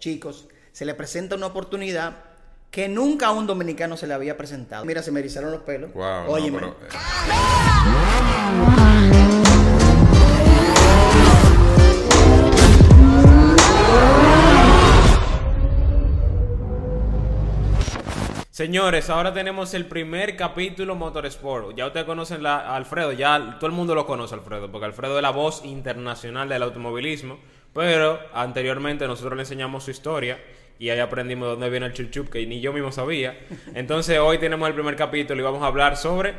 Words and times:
chicos, 0.00 0.48
se 0.72 0.84
le 0.84 0.94
presenta 0.94 1.36
una 1.36 1.46
oportunidad 1.46 2.16
que 2.70 2.88
nunca 2.88 3.28
a 3.28 3.32
un 3.32 3.46
dominicano 3.46 3.96
se 3.96 4.06
le 4.06 4.14
había 4.14 4.36
presentado. 4.36 4.84
Mira, 4.84 5.02
se 5.02 5.12
me 5.12 5.20
erizaron 5.20 5.52
los 5.52 5.62
pelos. 5.62 5.92
Wow, 5.92 6.24
no, 6.24 6.30
Óyeme. 6.30 6.58
pero, 6.58 6.76
eh, 6.82 6.88
Señores, 18.50 19.08
ahora 19.08 19.32
tenemos 19.32 19.72
el 19.72 19.86
primer 19.86 20.36
capítulo 20.36 20.94
Motorsport. 20.94 21.74
Ya 21.76 21.86
ustedes 21.86 22.04
conocen 22.04 22.44
a 22.44 22.76
Alfredo, 22.76 23.12
ya 23.12 23.56
todo 23.58 23.66
el 23.68 23.72
mundo 23.72 23.94
lo 23.94 24.06
conoce 24.06 24.34
Alfredo, 24.34 24.70
porque 24.70 24.84
Alfredo 24.84 25.16
es 25.16 25.22
la 25.22 25.30
voz 25.30 25.64
internacional 25.64 26.48
del 26.48 26.62
automovilismo. 26.62 27.38
Pero 27.72 28.18
anteriormente 28.34 29.06
nosotros 29.06 29.34
le 29.36 29.42
enseñamos 29.42 29.84
su 29.84 29.90
historia 29.90 30.38
y 30.78 30.90
ahí 30.90 30.98
aprendimos 30.98 31.46
de 31.46 31.50
dónde 31.52 31.70
viene 31.70 31.86
el 31.86 31.92
chuchup, 31.92 32.30
que 32.30 32.44
ni 32.46 32.60
yo 32.60 32.72
mismo 32.72 32.90
sabía. 32.90 33.38
Entonces 33.74 34.18
hoy 34.18 34.38
tenemos 34.38 34.66
el 34.68 34.74
primer 34.74 34.96
capítulo 34.96 35.40
y 35.40 35.44
vamos 35.44 35.62
a 35.62 35.66
hablar 35.66 35.96
sobre 35.96 36.34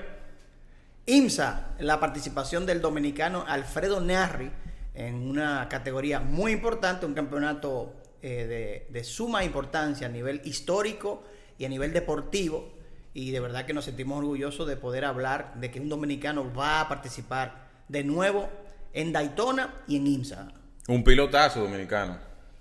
IMSA, 1.05 1.75
la 1.79 1.99
participación 1.99 2.65
del 2.65 2.81
dominicano 2.81 3.45
Alfredo 3.47 4.01
Narri 4.01 4.51
en 4.93 5.15
una 5.29 5.67
categoría 5.69 6.19
muy 6.19 6.51
importante, 6.51 7.05
un 7.05 7.13
campeonato 7.13 7.93
eh, 8.21 8.45
de, 8.45 8.87
de 8.91 9.03
suma 9.03 9.43
importancia 9.43 10.07
a 10.07 10.09
nivel 10.09 10.41
histórico 10.43 11.23
y 11.57 11.65
a 11.65 11.69
nivel 11.69 11.93
deportivo. 11.93 12.73
Y 13.13 13.31
de 13.31 13.39
verdad 13.39 13.65
que 13.65 13.73
nos 13.73 13.85
sentimos 13.85 14.19
orgullosos 14.19 14.67
de 14.67 14.77
poder 14.77 15.05
hablar 15.05 15.53
de 15.55 15.69
que 15.69 15.79
un 15.79 15.89
dominicano 15.89 16.51
va 16.53 16.81
a 16.81 16.89
participar 16.89 17.69
de 17.87 18.03
nuevo 18.03 18.49
en 18.93 19.11
Daytona 19.11 19.83
y 19.87 19.97
en 19.97 20.07
IMSA. 20.07 20.60
Un 20.87 21.03
pilotazo 21.03 21.61
dominicano. 21.61 22.17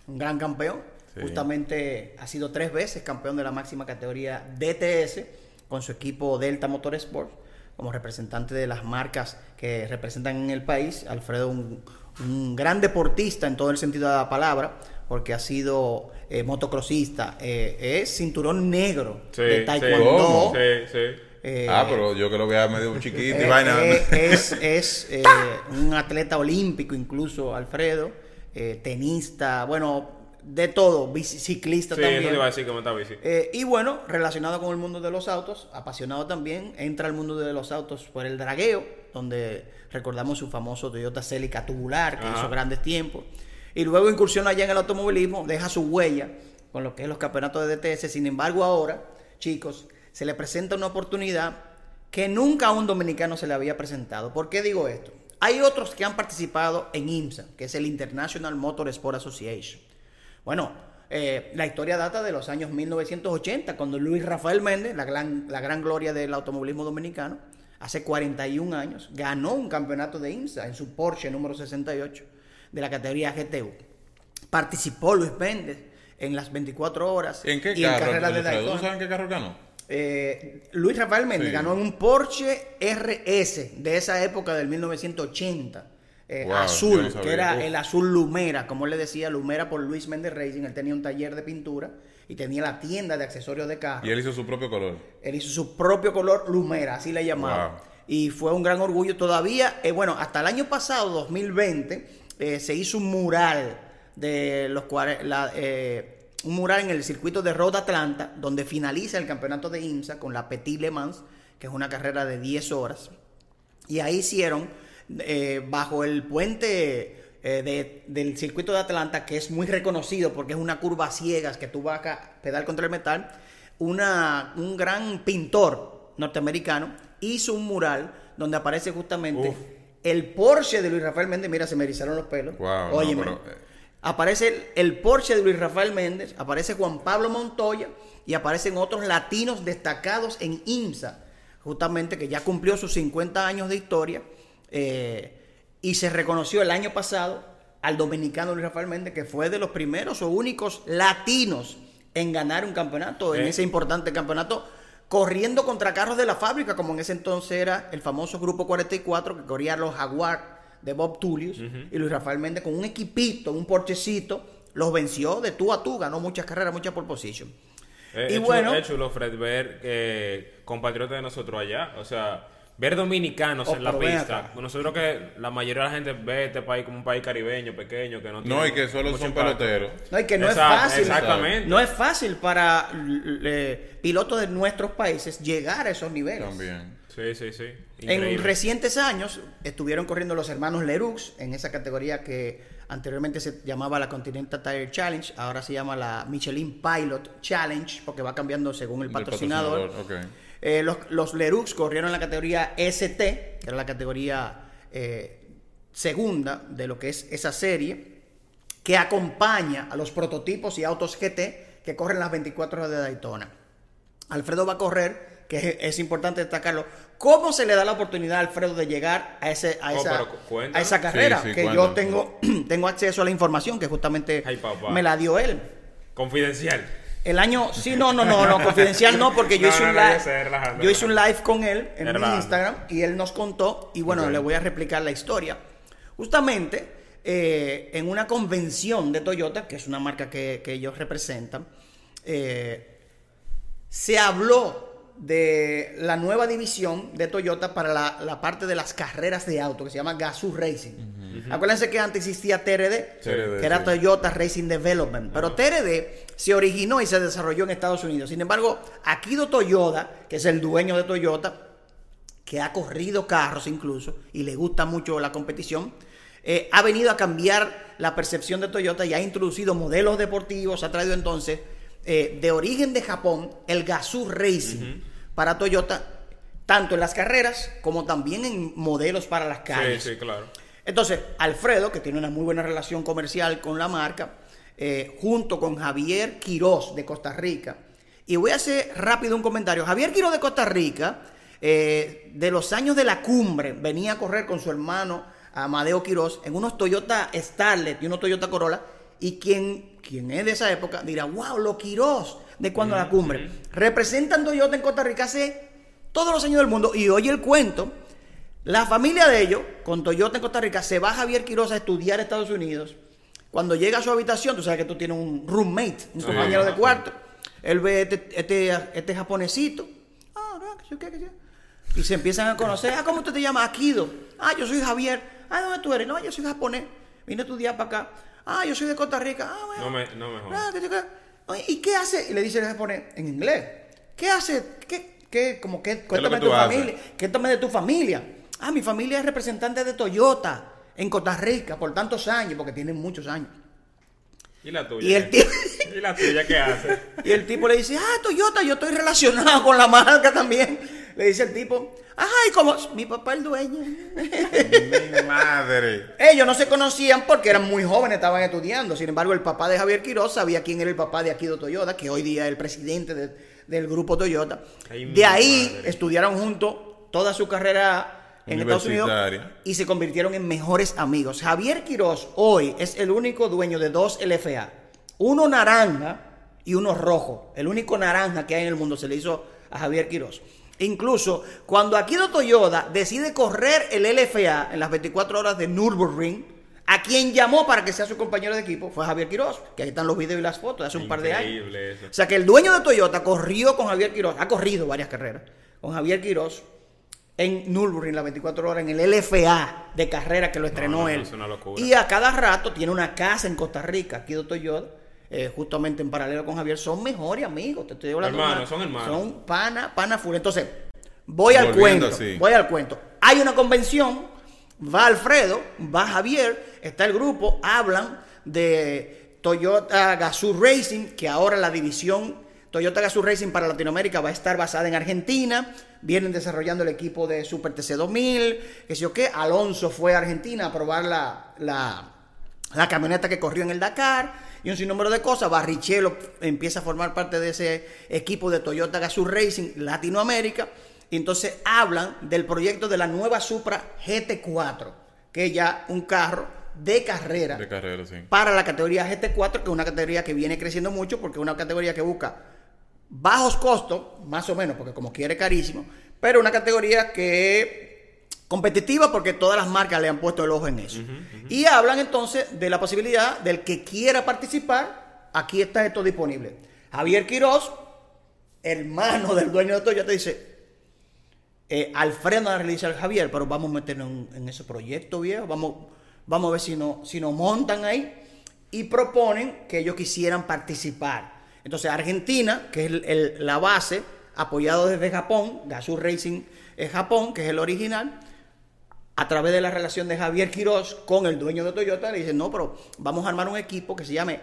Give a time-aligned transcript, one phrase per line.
[0.07, 0.81] Un gran campeón.
[1.15, 1.23] Sí.
[1.23, 5.25] Justamente ha sido tres veces campeón de la máxima categoría DTS
[5.69, 7.31] con su equipo Delta Motorsport
[7.77, 11.07] como representante de las marcas que representan en el país.
[11.09, 11.83] Alfredo, un,
[12.21, 14.77] un gran deportista en todo el sentido de la palabra,
[15.09, 20.53] porque ha sido eh, motocrossista, eh, es cinturón negro Sí, de taekwondo.
[20.93, 20.99] Sí.
[21.43, 23.83] Eh, ah, pero yo que lo vea medio chiquito y eh, vaina.
[23.85, 25.23] eh, es es eh,
[25.71, 28.11] un atleta olímpico, incluso Alfredo,
[28.55, 30.11] eh, tenista, bueno,
[30.43, 32.29] de todo, ciclista Sí, eso también.
[32.31, 33.15] te iba a decir está bici.
[33.23, 37.37] Eh, y bueno, relacionado con el mundo de los autos, apasionado también, entra al mundo
[37.39, 42.39] de los autos por el dragueo, donde recordamos su famoso Toyota Celica tubular, que Ajá.
[42.39, 43.25] hizo grandes tiempos.
[43.75, 46.29] Y luego incursiona allá en el automovilismo, deja su huella
[46.73, 48.11] con lo que es los campeonatos de DTS.
[48.11, 49.05] Sin embargo, ahora,
[49.39, 51.57] chicos, se le presenta una oportunidad
[52.11, 54.33] que nunca a un dominicano se le había presentado.
[54.33, 55.13] ¿Por qué digo esto?
[55.39, 59.81] Hay otros que han participado en IMSA, que es el International Motorsport Association.
[60.45, 60.73] Bueno,
[61.09, 65.61] eh, la historia data de los años 1980, cuando Luis Rafael Méndez, la gran, la
[65.61, 67.39] gran gloria del automovilismo dominicano,
[67.79, 72.25] hace 41 años, ganó un campeonato de IMSA en su Porsche número 68
[72.73, 73.71] de la categoría GTU.
[74.51, 75.79] Participó Luis Méndez
[76.19, 78.07] en las 24 horas ¿En qué y en carro?
[78.07, 78.63] carreras de?
[78.63, 79.70] ¿Tú sabes en qué carro ganó?
[79.93, 81.53] Eh, Luis Rafael Méndez Sí.
[81.53, 85.87] ganó en un Porsche RS de esa época del 1980.
[86.33, 87.63] eh, Wow, azul, no que era Uf.
[87.65, 90.63] el azul Lumera, como él le decía, Lumera por Luis Méndez Racing.
[90.63, 91.91] Él tenía un taller de pintura
[92.29, 94.07] y tenía la tienda de accesorios de carro.
[94.07, 94.97] Y él hizo su propio color.
[95.23, 97.73] Él hizo su propio color Lumera, así le llamaban.
[97.73, 97.81] Wow.
[98.07, 99.81] Y fue un gran orgullo todavía.
[99.83, 102.07] eh, bueno, hasta el año pasado, 2020,
[102.39, 103.77] eh, se hizo un mural
[104.15, 104.85] de los
[105.57, 110.19] eh, un mural en el circuito de Road Atlanta, donde finaliza el campeonato de IMSA
[110.19, 111.23] con la Petit Le Mans,
[111.59, 113.11] que es una carrera de 10 horas.
[113.89, 114.69] Y ahí hicieron,
[115.19, 120.53] eh, bajo el puente eh, de- del circuito de Atlanta, que es muy reconocido porque
[120.53, 123.31] es una curva a ciegas que tú vas acá, pedal contra el metal,
[123.79, 129.57] una, un gran pintor norteamericano hizo un mural donde aparece justamente Uf.
[130.03, 131.51] el Porsche de Luis Rafael Méndez.
[131.51, 132.59] Mira, se me erizaron los pelos.
[132.59, 133.23] Wow, no, Óyeme.
[133.23, 133.57] pero, eh.
[134.03, 137.89] Aparece el, el Porsche de Luis Rafael Méndez, aparece Juan Pablo Montoya
[138.27, 141.25] y aparecen otros latinos destacados en IMSA,
[141.63, 144.23] justamente que ya cumplió sus 50 años de historia
[144.71, 145.37] eh,
[145.83, 147.45] y se reconoció el año pasado
[147.83, 151.77] al dominicano Luis Rafael Méndez, que fue de los primeros o únicos latinos
[152.15, 153.49] en ganar un campeonato, en Eh.
[153.49, 154.67] ese importante campeonato,
[155.09, 159.37] corriendo contra carros de la fábrica, como en ese entonces era el famoso Grupo 44
[159.37, 163.67] que corría los Jaguar de Bob Tullius y Luis Rafael Méndez con un equipito, un
[163.67, 167.53] porchecito, los venció de tú a tú, ganó muchas carreras, muchas por position.
[168.15, 171.93] Eh, y es chulo- bueno, es chulo, Fred, ver eh, compatriotas de nosotros allá.
[171.99, 172.47] O sea,
[172.77, 174.53] ver dominicanos Oh, en la pista.
[174.61, 178.21] Nosotros que la mayoría de la gente ve este país como un país caribeño, pequeño,
[178.23, 179.59] que no tiene No, y que solo son impacto.
[179.59, 179.91] peloteros.
[180.11, 181.01] no, y que no Exacto, es fácil.
[181.03, 181.69] Exactamente.
[181.69, 182.91] No es fácil para
[183.45, 186.49] eh, pilotos de nuestros países llegar a esos niveles.
[186.49, 186.99] También.
[187.15, 187.65] Sí, sí, sí.
[188.01, 193.99] En recientes años estuvieron corriendo los hermanos Leroux en esa categoría que anteriormente se llamaba
[193.99, 199.03] la Continental Tire Challenge, ahora se llama la Michelin Pilot Challenge porque va cambiando según
[199.03, 199.91] el patrocinador.
[200.63, 205.41] Eh, los, los Leroux corrieron en la categoría ST, que era la categoría eh,
[205.93, 208.21] segunda de lo que es esa serie,
[208.83, 213.51] que acompaña a los prototipos y autos GT que corren las 24 horas de Daytona.
[214.29, 216.87] Alfredo va a correr, que es, es importante destacarlo.
[217.19, 220.27] ¿Cómo se le da la oportunidad a Alfredo de llegar a, ese, a, Oh, esa,
[220.73, 221.43] a esa carrera?
[221.43, 222.39] Sí, sí, que yo tengo,
[222.69, 224.63] tengo acceso a la información que justamente Ay,
[224.93, 225.61] me la dio él.
[226.15, 226.87] Confidencial.
[227.25, 229.97] El año, sí, no, no, no, no, confidencial no, porque yo No, hice no, un
[229.97, 232.37] no, live, sé, relajando, yo hice un live con él en mi.
[232.37, 235.59] Instagram y él nos contó y bueno, le voy a replicar la historia.
[236.17, 236.93] Justamente
[237.25, 241.67] eh, en una convención de Toyota, que es una marca que, que ellos representan,
[242.25, 242.99] eh,
[243.89, 244.90] se habló
[245.21, 249.85] de la nueva división de Toyota para la, la parte de las carreras de auto,
[249.85, 250.93] que se llama Gazoo Racing.
[251.51, 253.85] Acuérdense que antes existía TRD, TRD, que era sí.
[253.85, 258.31] Toyota Racing Development, pero TRD se originó y se desarrolló en Estados Unidos.
[258.31, 261.69] Sin embargo, Akido Toyoda, que es el dueño de Toyota,
[262.45, 265.93] que ha corrido carros incluso y le gusta mucho la competición,
[266.43, 270.91] eh, ha venido a cambiar la percepción de Toyota y ha introducido modelos deportivos, ha
[270.91, 271.61] traído entonces
[272.05, 275.10] eh, de origen de Japón el Gazoo Racing
[275.41, 276.05] para Toyota,
[276.67, 280.03] tanto en las carreras como también en modelos para las calles.
[280.03, 280.45] Sí, sí, claro.
[280.85, 284.35] Entonces, Alfredo, que tiene una muy buena relación comercial con la marca,
[284.77, 287.79] eh, junto con Javier Quirós de Costa Rica.
[288.27, 289.87] Y voy a hacer rápido un comentario.
[289.87, 291.23] Javier Quirós de Costa Rica,
[291.63, 296.41] eh, de los años de la cumbre, venía a correr con su hermano Amadeo Quirós
[296.45, 298.83] en unos Toyota Starlet y unos Toyota Corolla.
[299.21, 303.51] Y quien, quien es de esa época dirá, wow, los Quirós de cuando la cumbre.
[303.73, 305.69] Representan Toyota en Costa Rica hace
[306.13, 306.93] todos los años del mundo.
[306.95, 307.93] Y oye el cuento
[308.65, 311.77] la familia de ellos, con Toyota en Costa Rica, se va a Javier Quiroz a
[311.77, 312.95] estudiar a Estados Unidos.
[313.51, 316.75] Cuando llega a su habitación, tú sabes que tú tienes un roommate, un compañero de
[316.75, 317.11] cuarto.
[317.63, 319.89] Él ve este, este, este japonesito.
[320.35, 321.31] Ah, no, que sé qué, que.
[321.97, 322.93] Y se empiezan a conocer.
[322.95, 323.65] Ah, ¿cómo usted te llama?
[323.65, 324.09] Akido.
[324.39, 325.21] Ah, yo soy Javier.
[325.49, 326.07] Ah, ¿dónde tú eres?
[326.07, 326.85] No, yo soy japonés.
[327.27, 328.11] Vine a estudiar para acá.
[328.45, 329.51] Ah, yo soy de Costa Rica.
[329.51, 329.85] Ah, bueno.
[329.85, 331.07] No me, no me jodas.
[331.51, 332.31] Oye, ¿Y qué hace?
[332.31, 333.65] Y le dice el japonés en inglés.
[334.17, 334.63] ¿Qué hace?
[334.87, 335.19] ¿Qué?
[335.29, 336.77] qué como que, cuéntame de tu haces?
[336.77, 337.01] familia.
[337.19, 338.23] Cuéntame de tu familia.
[338.61, 342.97] Ah, mi familia es representante de Toyota en Costa Rica por tantos años, porque tienen
[342.97, 343.49] muchos años.
[344.63, 345.09] ¿Y la tuya?
[345.09, 345.31] Y el
[345.97, 346.99] ¿Y la tuya qué hace?
[347.25, 351.00] y el tipo le dice, ah, Toyota, yo estoy relacionado con la marca también.
[351.17, 353.79] Le dice el tipo, ay, como mi papá el dueño.
[353.81, 356.07] Mi madre.
[356.19, 358.97] Ellos no se conocían porque eran muy jóvenes, estaban estudiando.
[358.97, 361.97] Sin embargo, el papá de Javier Quiroz sabía quién era el papá de Akido Toyota,
[361.97, 364.61] que hoy día es el presidente de- del grupo Toyota.
[364.89, 365.91] Ay, de ahí madre.
[365.91, 366.77] estudiaron juntos
[367.11, 369.11] toda su carrera en Estados Unidos
[369.65, 371.43] y se convirtieron en mejores amigos.
[371.43, 374.71] Javier Quiroz hoy es el único dueño de dos LFA.
[375.19, 376.21] Uno naranja
[376.65, 377.53] y uno rojo.
[377.57, 380.41] El único naranja que hay en el mundo se le hizo a Javier Quiroz.
[380.81, 386.47] Incluso cuando Akido Toyoda decide correr el LFA en las 24 horas de Nürburgring,
[386.87, 389.91] a quien llamó para que sea su compañero de equipo fue Javier Quiroz, que ahí
[389.91, 391.73] están los videos y las fotos de hace un par de años.
[391.73, 392.07] Eso.
[392.11, 395.43] O sea que el dueño de Toyota corrió con Javier Quiroz, ha corrido varias carreras,
[395.81, 396.63] con Javier Quiroz
[397.37, 401.23] en Nürburgring las 24 horas, en el LFA de carrera que lo estrenó no, él.
[401.23, 401.81] es una locura.
[401.81, 404.95] Y a cada rato tiene una casa en Costa Rica, de Toyota,
[405.31, 406.77] eh, justamente en paralelo con Javier.
[406.77, 408.39] Son mejores amigos, te estoy hablando.
[408.39, 409.07] Hermanos, son hermanos.
[409.07, 410.35] Son pana, pana full.
[410.35, 410.67] Entonces,
[411.25, 412.09] voy al cuento.
[412.09, 412.37] así.
[412.37, 412.99] Voy al cuento.
[413.21, 414.27] Hay una convención,
[414.83, 415.61] va Alfredo,
[415.95, 422.35] va Javier, está el grupo, hablan de Toyota Gazoo Racing, que ahora la división
[422.73, 425.75] Toyota Gazoo Racing para Latinoamérica va a estar basada en Argentina.
[426.03, 429.31] Vienen desarrollando el equipo de Super TC 2000, que sé yo qué.
[429.33, 432.11] Alonso fue a Argentina a probar la, la,
[432.75, 435.51] la camioneta que corrió en el Dakar y un sinnúmero de cosas.
[435.51, 440.69] Barrichello empieza a formar parte de ese equipo de Toyota Gazoo Racing Latinoamérica.
[441.11, 444.93] Y entonces hablan del proyecto de la nueva Supra GT4,
[445.33, 448.15] que es ya un carro de carrera De carrera, sí.
[448.29, 451.57] para la categoría GT4, que es una categoría que viene creciendo mucho porque es una
[451.57, 452.37] categoría que busca
[453.09, 455.85] bajos costos, más o menos, porque como quiere carísimo,
[456.21, 457.90] pero una categoría que
[458.51, 461.01] competitiva porque todas las marcas le han puesto el ojo en eso.
[461.49, 466.57] Y hablan entonces de la posibilidad del que quiera participar, aquí está esto disponible.
[466.91, 467.71] Javier Quiroz,
[468.65, 470.49] hermano del dueño de Toyota, dice,
[471.69, 475.87] eh, Alfredo al Javier, pero vamos a meternos en, en ese proyecto viejo, vamos,
[476.27, 478.13] vamos a ver si, no, si nos montan ahí
[478.73, 481.39] y proponen que ellos quisieran participar.
[481.63, 484.03] Entonces Argentina, que es el- el- la base,
[484.35, 486.43] apoyado desde Japón, Gazoo Racing
[486.77, 488.19] es Japón, que es el original,
[489.21, 492.39] a través de la relación de Javier Quiroz con el dueño de Toyota, le dicen,
[492.39, 494.41] no, pero vamos a armar un equipo que se llame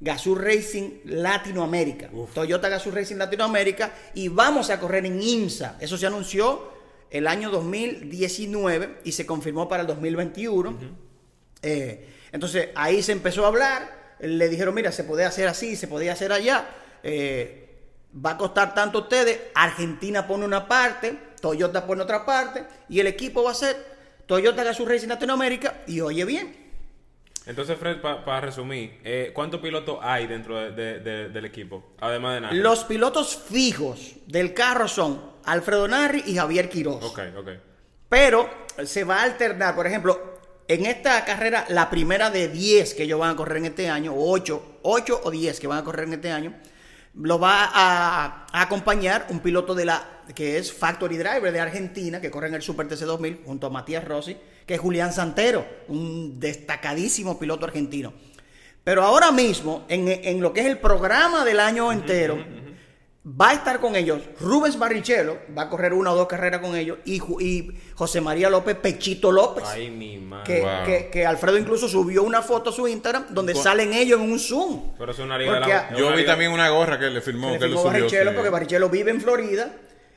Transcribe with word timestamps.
Gazoo 0.00 0.34
Racing 0.34 1.00
Latinoamérica. 1.04 2.08
Toyota 2.32 2.70
Gazoo 2.70 2.90
Racing 2.90 3.16
Latinoamérica 3.16 3.92
y 4.14 4.28
vamos 4.28 4.70
a 4.70 4.80
correr 4.80 5.04
en 5.04 5.20
IMSA. 5.20 5.76
Eso 5.78 5.98
se 5.98 6.06
anunció 6.06 6.72
el 7.10 7.26
año 7.26 7.50
2019 7.50 9.00
y 9.04 9.12
se 9.12 9.26
confirmó 9.26 9.68
para 9.68 9.82
el 9.82 9.88
2021. 9.88 10.74
Eh, 11.60 12.08
entonces 12.32 12.70
ahí 12.76 13.02
se 13.02 13.12
empezó 13.12 13.44
a 13.44 13.48
hablar, 13.48 14.14
le 14.20 14.48
dijeron, 14.48 14.74
mira, 14.74 14.90
se 14.90 15.04
puede 15.04 15.26
hacer 15.26 15.48
así, 15.48 15.76
se 15.76 15.86
podía 15.86 16.14
hacer 16.14 16.32
allá, 16.32 16.66
eh, 17.02 17.68
va 18.24 18.30
a 18.30 18.38
costar 18.38 18.74
tanto 18.74 18.96
a 18.96 19.00
ustedes, 19.02 19.38
Argentina 19.54 20.26
pone 20.26 20.46
una 20.46 20.66
parte, 20.66 21.14
Toyota 21.42 21.86
pone 21.86 22.00
otra 22.00 22.24
parte, 22.24 22.64
y 22.88 23.00
el 23.00 23.06
equipo 23.06 23.42
va 23.42 23.50
a 23.50 23.54
ser 23.54 23.93
Toyota 24.26 24.64
Gazoo 24.64 24.86
Racing 24.86 25.08
Latinoamérica, 25.08 25.82
y 25.86 26.00
oye 26.00 26.24
bien, 26.24 26.64
Entonces, 27.46 27.76
Fred, 27.78 28.00
para 28.00 28.40
resumir, 28.40 29.00
eh, 29.04 29.30
¿cuántos 29.34 29.60
pilotos 29.60 29.98
hay 30.00 30.26
dentro 30.26 30.56
de- 30.58 30.70
de- 30.70 31.00
de- 31.00 31.28
del 31.28 31.44
equipo? 31.44 31.92
Además 32.00 32.36
de 32.36 32.40
nada. 32.40 32.54
los 32.54 32.84
pilotos 32.84 33.36
fijos 33.36 34.14
del 34.26 34.54
carro 34.54 34.88
son 34.88 35.20
Alfredo 35.44 35.86
Narri 35.86 36.22
y 36.26 36.36
Javier 36.36 36.70
Quiroz. 36.70 37.04
Ok, 37.04 37.20
ok. 37.36 37.48
Pero 38.08 38.48
se 38.86 39.04
va 39.04 39.16
a 39.20 39.22
alternar, 39.24 39.74
por 39.74 39.86
ejemplo, 39.86 40.38
en 40.68 40.86
esta 40.86 41.22
carrera, 41.26 41.66
la 41.68 41.90
primera 41.90 42.30
de 42.30 42.48
10 42.48 42.94
que 42.94 43.02
ellos 43.02 43.20
van 43.20 43.32
a 43.32 43.36
correr 43.36 43.58
en 43.58 43.66
este 43.66 43.90
año, 43.90 44.14
o 44.14 44.30
8, 44.32 44.78
8 44.80 45.20
o 45.22 45.30
10 45.30 45.60
que 45.60 45.66
van 45.66 45.78
a 45.80 45.84
correr 45.84 46.06
en 46.08 46.14
este 46.14 46.30
año, 46.32 46.54
lo 47.14 47.38
va 47.38 47.64
a, 47.66 48.46
a 48.50 48.62
acompañar 48.62 49.26
un 49.28 49.40
piloto 49.40 49.74
de 49.74 49.84
la 49.84 50.02
que 50.34 50.58
es 50.58 50.72
Factory 50.72 51.16
Driver 51.16 51.52
de 51.52 51.60
Argentina, 51.60 52.20
que 52.20 52.30
corre 52.30 52.48
en 52.48 52.54
el 52.54 52.62
Super 52.62 52.86
TC 52.88 53.00
2000 53.04 53.40
junto 53.44 53.66
a 53.66 53.70
Matías 53.70 54.04
Rossi, 54.04 54.36
que 54.66 54.74
es 54.74 54.80
Julián 54.80 55.12
Santero, 55.12 55.66
un 55.88 56.38
destacadísimo 56.40 57.38
piloto 57.38 57.64
argentino. 57.66 58.12
Pero 58.84 59.02
ahora 59.02 59.32
mismo, 59.32 59.84
en, 59.88 60.08
en 60.08 60.40
lo 60.40 60.52
que 60.52 60.60
es 60.60 60.66
el 60.66 60.78
programa 60.78 61.44
del 61.44 61.58
año 61.60 61.90
entero, 61.90 62.38
va 63.26 63.48
a 63.50 63.52
estar 63.54 63.80
con 63.80 63.96
ellos 63.96 64.20
Rubens 64.38 64.78
Barrichello, 64.78 65.38
va 65.56 65.62
a 65.62 65.70
correr 65.70 65.94
una 65.94 66.12
o 66.12 66.14
dos 66.14 66.26
carreras 66.28 66.60
con 66.60 66.76
ellos, 66.76 66.98
y, 67.06 67.14
y 67.42 67.70
José 67.94 68.20
María 68.20 68.50
López 68.50 68.76
Pechito 68.76 69.32
López. 69.32 69.64
Ay, 69.66 69.88
mi 69.90 70.18
madre. 70.18 70.44
Que, 70.44 70.60
Wow. 70.60 70.70
que- 70.84 71.08
que 71.10 71.24
Alfredo 71.26 71.56
incluso 71.56 71.88
subió 71.88 72.22
una 72.22 72.42
foto 72.42 72.68
a 72.68 72.72
su 72.74 72.86
Instagram 72.86 73.28
donde 73.30 73.54
salen 73.54 73.94
ellos 73.94 74.20
en 74.20 74.30
un 74.30 74.38
Zoom. 74.38 74.92
Pero 74.98 75.12
es 75.12 75.18
una 75.18 75.38
liga 75.38 75.52
de 75.54 75.58
Porque 75.60 75.72
la... 75.72 75.80
a- 75.80 75.88
es 75.90 75.98
Yo 75.98 76.06
una 76.08 76.16
vi 76.16 76.20
liga- 76.22 76.32
también 76.32 76.52
una 76.52 76.68
gorra 76.68 76.98
que 76.98 77.06
le 77.08 77.22
firmó, 77.22 77.52
Le 77.52 77.58
que 77.58 77.60
lo 77.60 77.68
firmó 77.68 77.80
subió. 77.80 77.92
Barrichello 77.92 78.30
sí. 78.30 78.34
porque 78.34 78.50
Barrichello 78.50 78.88
vive 78.90 79.10
en 79.12 79.20
Florida 79.22 79.70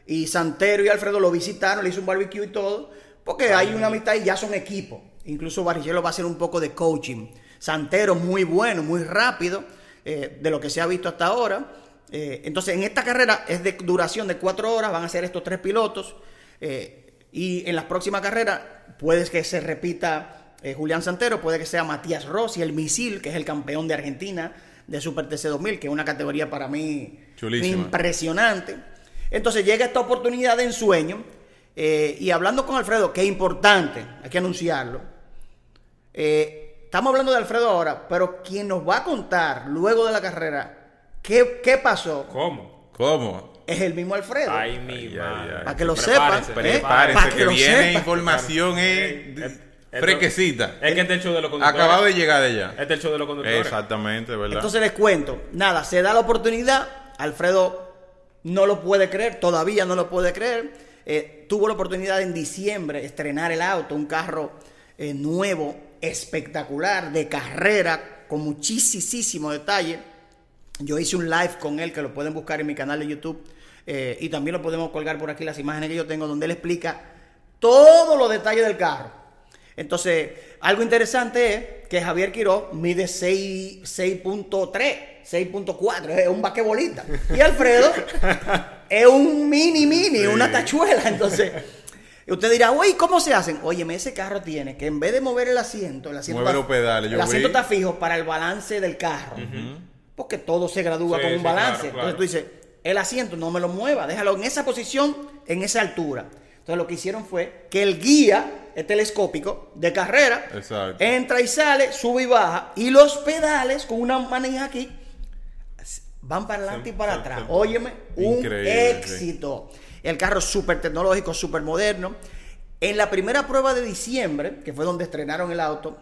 y 0.07 0.27
Santero 0.27 0.83
y 0.83 0.87
Alfredo 0.87 1.19
lo 1.19 1.29
visitaron, 1.31 1.83
le 1.83 1.89
hizo 1.89 1.99
un 1.99 2.05
barbecue 2.05 2.45
y 2.45 2.47
todo, 2.47 2.91
porque 3.23 3.53
hay 3.53 3.73
una 3.73 3.87
amistad 3.87 4.15
y 4.15 4.23
ya 4.23 4.35
son 4.35 4.53
equipo. 4.53 5.03
Incluso 5.25 5.63
Barrichello 5.63 6.01
va 6.01 6.09
a 6.09 6.11
hacer 6.11 6.25
un 6.25 6.35
poco 6.35 6.59
de 6.59 6.71
coaching. 6.71 7.27
Santero 7.59 8.15
muy 8.15 8.43
bueno, 8.43 8.83
muy 8.83 9.03
rápido, 9.03 9.63
eh, 10.05 10.37
de 10.41 10.49
lo 10.49 10.59
que 10.59 10.69
se 10.69 10.79
ha 10.79 10.87
visto 10.87 11.09
hasta 11.09 11.25
ahora. 11.27 11.73
Eh, 12.09 12.41
entonces, 12.45 12.75
en 12.75 12.83
esta 12.83 13.03
carrera 13.03 13.43
es 13.47 13.61
de 13.63 13.73
duración 13.73 14.27
de 14.27 14.37
cuatro 14.37 14.73
horas, 14.73 14.91
van 14.91 15.03
a 15.03 15.09
ser 15.09 15.23
estos 15.25 15.43
tres 15.43 15.59
pilotos. 15.59 16.15
eh, 16.61 17.03
y 17.31 17.69
en 17.69 17.75
las 17.75 17.85
próximas 17.85 18.21
carreras 18.21 18.61
puede 18.97 19.29
que 19.29 19.43
se 19.43 19.59
repita 19.59 20.55
eh, 20.63 20.73
Julián 20.73 21.03
Santero, 21.03 21.39
puede 21.39 21.59
que 21.59 21.65
sea 21.65 21.83
Matías 21.83 22.25
Rossi, 22.25 22.61
el 22.61 22.73
misil, 22.73 23.21
que 23.21 23.29
es 23.29 23.35
el 23.35 23.45
campeón 23.45 23.87
de 23.87 23.93
Argentina 23.93 24.53
de 24.87 25.01
Super 25.01 25.29
TC 25.29 25.49
2000, 25.49 25.79
que 25.79 25.87
es 25.87 25.93
una 25.93 26.05
categoría 26.05 26.49
para 26.49 26.67
mí 26.67 27.19
Chulísima. 27.35 27.83
impresionante. 27.83 28.77
Entonces 29.31 29.65
llega 29.65 29.85
esta 29.85 29.99
oportunidad 29.99 30.57
de 30.57 30.63
ensueño. 30.65 31.23
eh, 31.75 32.17
y 32.19 32.31
hablando 32.31 32.65
con 32.65 32.75
Alfredo, 32.75 33.13
que 33.13 33.21
es 33.21 33.27
importante, 33.27 34.03
hay 34.23 34.29
que 34.29 34.37
anunciarlo. 34.39 35.01
eh, 36.13 36.63
estamos 36.85 37.11
hablando 37.11 37.31
de 37.31 37.37
Alfredo 37.37 37.69
ahora, 37.69 38.07
pero 38.07 38.41
quien 38.41 38.67
nos 38.69 38.87
va 38.87 38.97
a 38.97 39.03
contar 39.03 39.65
luego 39.67 40.05
de 40.05 40.13
la 40.13 40.21
carrera 40.21 40.77
qué, 41.21 41.59
qué 41.63 41.77
pasó 41.77 42.25
¿Cómo? 42.31 42.89
¿Cómo? 42.93 43.53
es 43.67 43.81
el 43.81 43.93
mismo 43.93 44.15
Alfredo. 44.15 44.51
Ay, 44.53 44.79
mi. 44.79 45.09
Para 45.09 45.75
que 45.75 45.83
lo 45.83 45.93
Prepárense, 45.93 46.45
sepan, 46.53 46.65
¿eh? 46.65 46.69
Prepárense, 46.71 47.13
Para 47.21 47.29
que 47.31 47.37
que, 47.37 47.45
lo 47.45 47.51
viene 47.51 47.93
información 47.93 48.75
eh, 48.77 49.59
fresquecita. 49.91 50.75
Es 50.81 50.93
que 50.95 51.01
este 51.01 51.13
es 51.15 51.19
el 51.19 51.23
show 51.25 51.33
de 51.33 51.41
los 51.41 51.51
conductores. 51.51 51.81
Acabado 51.83 52.05
de 52.05 52.13
llegar 52.13 52.41
de 52.41 52.47
allá. 52.47 52.69
Este 52.79 52.83
es 52.85 52.91
el 52.91 53.01
show 53.01 53.11
de 53.11 53.17
los 53.17 53.27
conductores. 53.27 53.59
Exactamente, 53.59 54.35
¿verdad? 54.37 54.55
Entonces 54.55 54.79
les 54.81 54.93
cuento, 54.93 55.41
nada, 55.51 55.83
se 55.83 56.01
da 56.01 56.13
la 56.13 56.21
oportunidad, 56.21 56.87
Alfredo 57.17 57.86
no 58.43 58.65
lo 58.65 58.81
puede 58.81 59.09
creer, 59.09 59.39
todavía 59.39 59.85
no 59.85 59.95
lo 59.95 60.09
puede 60.09 60.33
creer, 60.33 60.87
Eh, 61.09 61.45
tuvo 61.47 61.69
la 61.69 61.75
oportunidad 61.75 62.21
en 62.21 62.33
diciembre 62.33 63.05
estrenar 63.05 63.53
el 63.53 63.61
auto, 63.61 63.95
un 63.95 64.07
carro 64.07 64.51
eh, 64.97 65.13
nuevo, 65.13 65.73
espectacular, 66.01 67.13
de 67.13 67.29
carrera, 67.29 68.25
con 68.27 68.41
muchísimo 68.41 69.49
detalle. 69.53 69.99
Yo 70.79 70.99
hice 70.99 71.15
un 71.15 71.29
live 71.29 71.59
con 71.61 71.79
él 71.79 71.93
que 71.93 72.01
lo 72.01 72.13
pueden 72.13 72.33
buscar 72.33 72.59
en 72.59 72.67
mi 72.67 72.75
canal 72.75 72.99
de 72.99 73.07
YouTube 73.07 73.41
eh, 73.85 74.17
y 74.19 74.27
también 74.27 74.57
lo 74.57 74.61
podemos 74.61 74.89
colgar 74.91 75.17
por 75.17 75.29
aquí 75.29 75.45
las 75.45 75.57
imágenes 75.57 75.87
que 75.87 75.95
yo 75.95 76.05
tengo 76.05 76.27
donde 76.27 76.45
él 76.45 76.51
explica 76.51 76.99
todos 77.59 78.17
los 78.17 78.29
detalles 78.29 78.65
del 78.65 78.75
carro. 78.75 79.09
Entonces, 79.77 80.31
algo 80.59 80.83
interesante 80.83 81.53
es 81.53 81.63
que 81.89 82.01
Javier 82.01 82.31
Quiró 82.31 82.69
mide 82.73 83.07
6 83.07 83.81
6.3, 83.83 84.95
6.4, 85.29 86.09
es 86.09 86.27
un 86.27 86.41
vaquebolita. 86.41 87.05
Y 87.35 87.39
Alfredo 87.41 87.91
es 88.89 89.05
un 89.07 89.49
mini 89.49 89.85
mini, 89.85 90.25
una 90.25 90.51
tachuela. 90.51 91.03
Entonces, 91.07 91.51
usted 92.27 92.51
dirá, 92.51 92.69
güey, 92.69 92.93
¿cómo 92.93 93.19
se 93.19 93.33
hacen? 93.33 93.59
Óyeme, 93.63 93.95
ese 93.95 94.13
carro 94.13 94.41
tiene 94.41 94.77
que 94.77 94.85
en 94.87 94.99
vez 94.99 95.13
de 95.13 95.21
mover 95.21 95.47
el 95.49 95.57
asiento, 95.57 96.09
el 96.11 96.17
asiento, 96.17 96.45
está- 96.47 96.67
pedales, 96.67 97.11
el 97.11 97.19
asiento 97.21 97.47
está 97.47 97.63
fijo 97.63 97.95
para 97.99 98.15
el 98.15 98.23
balance 98.23 98.79
del 98.81 98.97
carro. 98.97 99.35
Porque 100.15 100.37
todo 100.37 100.67
se 100.67 100.81
gradúa 100.83 101.17
Sí, 101.19 101.23
con 101.23 101.31
un 101.33 101.37
sí, 101.39 101.43
balance. 101.43 101.79
claro, 101.89 101.93
claro. 101.93 102.09
Entonces 102.09 102.15
tú 102.15 102.39
dices, 102.39 102.51
el 102.83 102.97
asiento 102.97 103.35
no 103.37 103.51
me 103.51 103.59
lo 103.59 103.67
mueva, 103.67 104.07
déjalo 104.07 104.35
en 104.35 104.43
esa 104.45 104.65
posición, 104.65 105.15
en 105.45 105.61
esa 105.61 105.81
altura. 105.81 106.25
Entonces 106.59 106.77
lo 106.77 106.87
que 106.87 106.95
hicieron 106.95 107.23
fue 107.25 107.67
que 107.69 107.83
el 107.83 107.99
guía 107.99 108.49
el 108.77 108.85
telescópico 108.85 109.71
de 109.73 109.91
carrera 109.91 110.49
Exacto. 110.53 111.03
entra 111.03 111.41
y 111.41 111.47
sale, 111.47 111.91
sube 111.91 112.21
y 112.21 112.25
baja, 112.27 112.73
y 112.75 112.91
los 112.91 113.17
pedales 113.17 113.87
con 113.87 113.99
una 113.99 114.19
manija 114.19 114.65
aquí 114.65 114.87
van 116.21 116.45
para 116.45 116.61
adelante 116.61 116.89
y 116.89 116.91
para 116.91 117.15
atrás. 117.15 117.43
Óyeme, 117.49 117.91
un 118.17 118.37
Increíble, 118.37 118.91
éxito. 118.91 119.71
El 120.03 120.15
carro 120.15 120.41
súper 120.41 120.79
tecnológico, 120.79 121.33
súper 121.33 121.63
moderno. 121.63 122.17
En 122.79 122.97
la 122.97 123.09
primera 123.09 123.47
prueba 123.47 123.73
de 123.73 123.81
diciembre, 123.81 124.59
que 124.63 124.73
fue 124.73 124.85
donde 124.85 125.05
estrenaron 125.05 125.51
el 125.51 125.59
auto, 125.59 125.97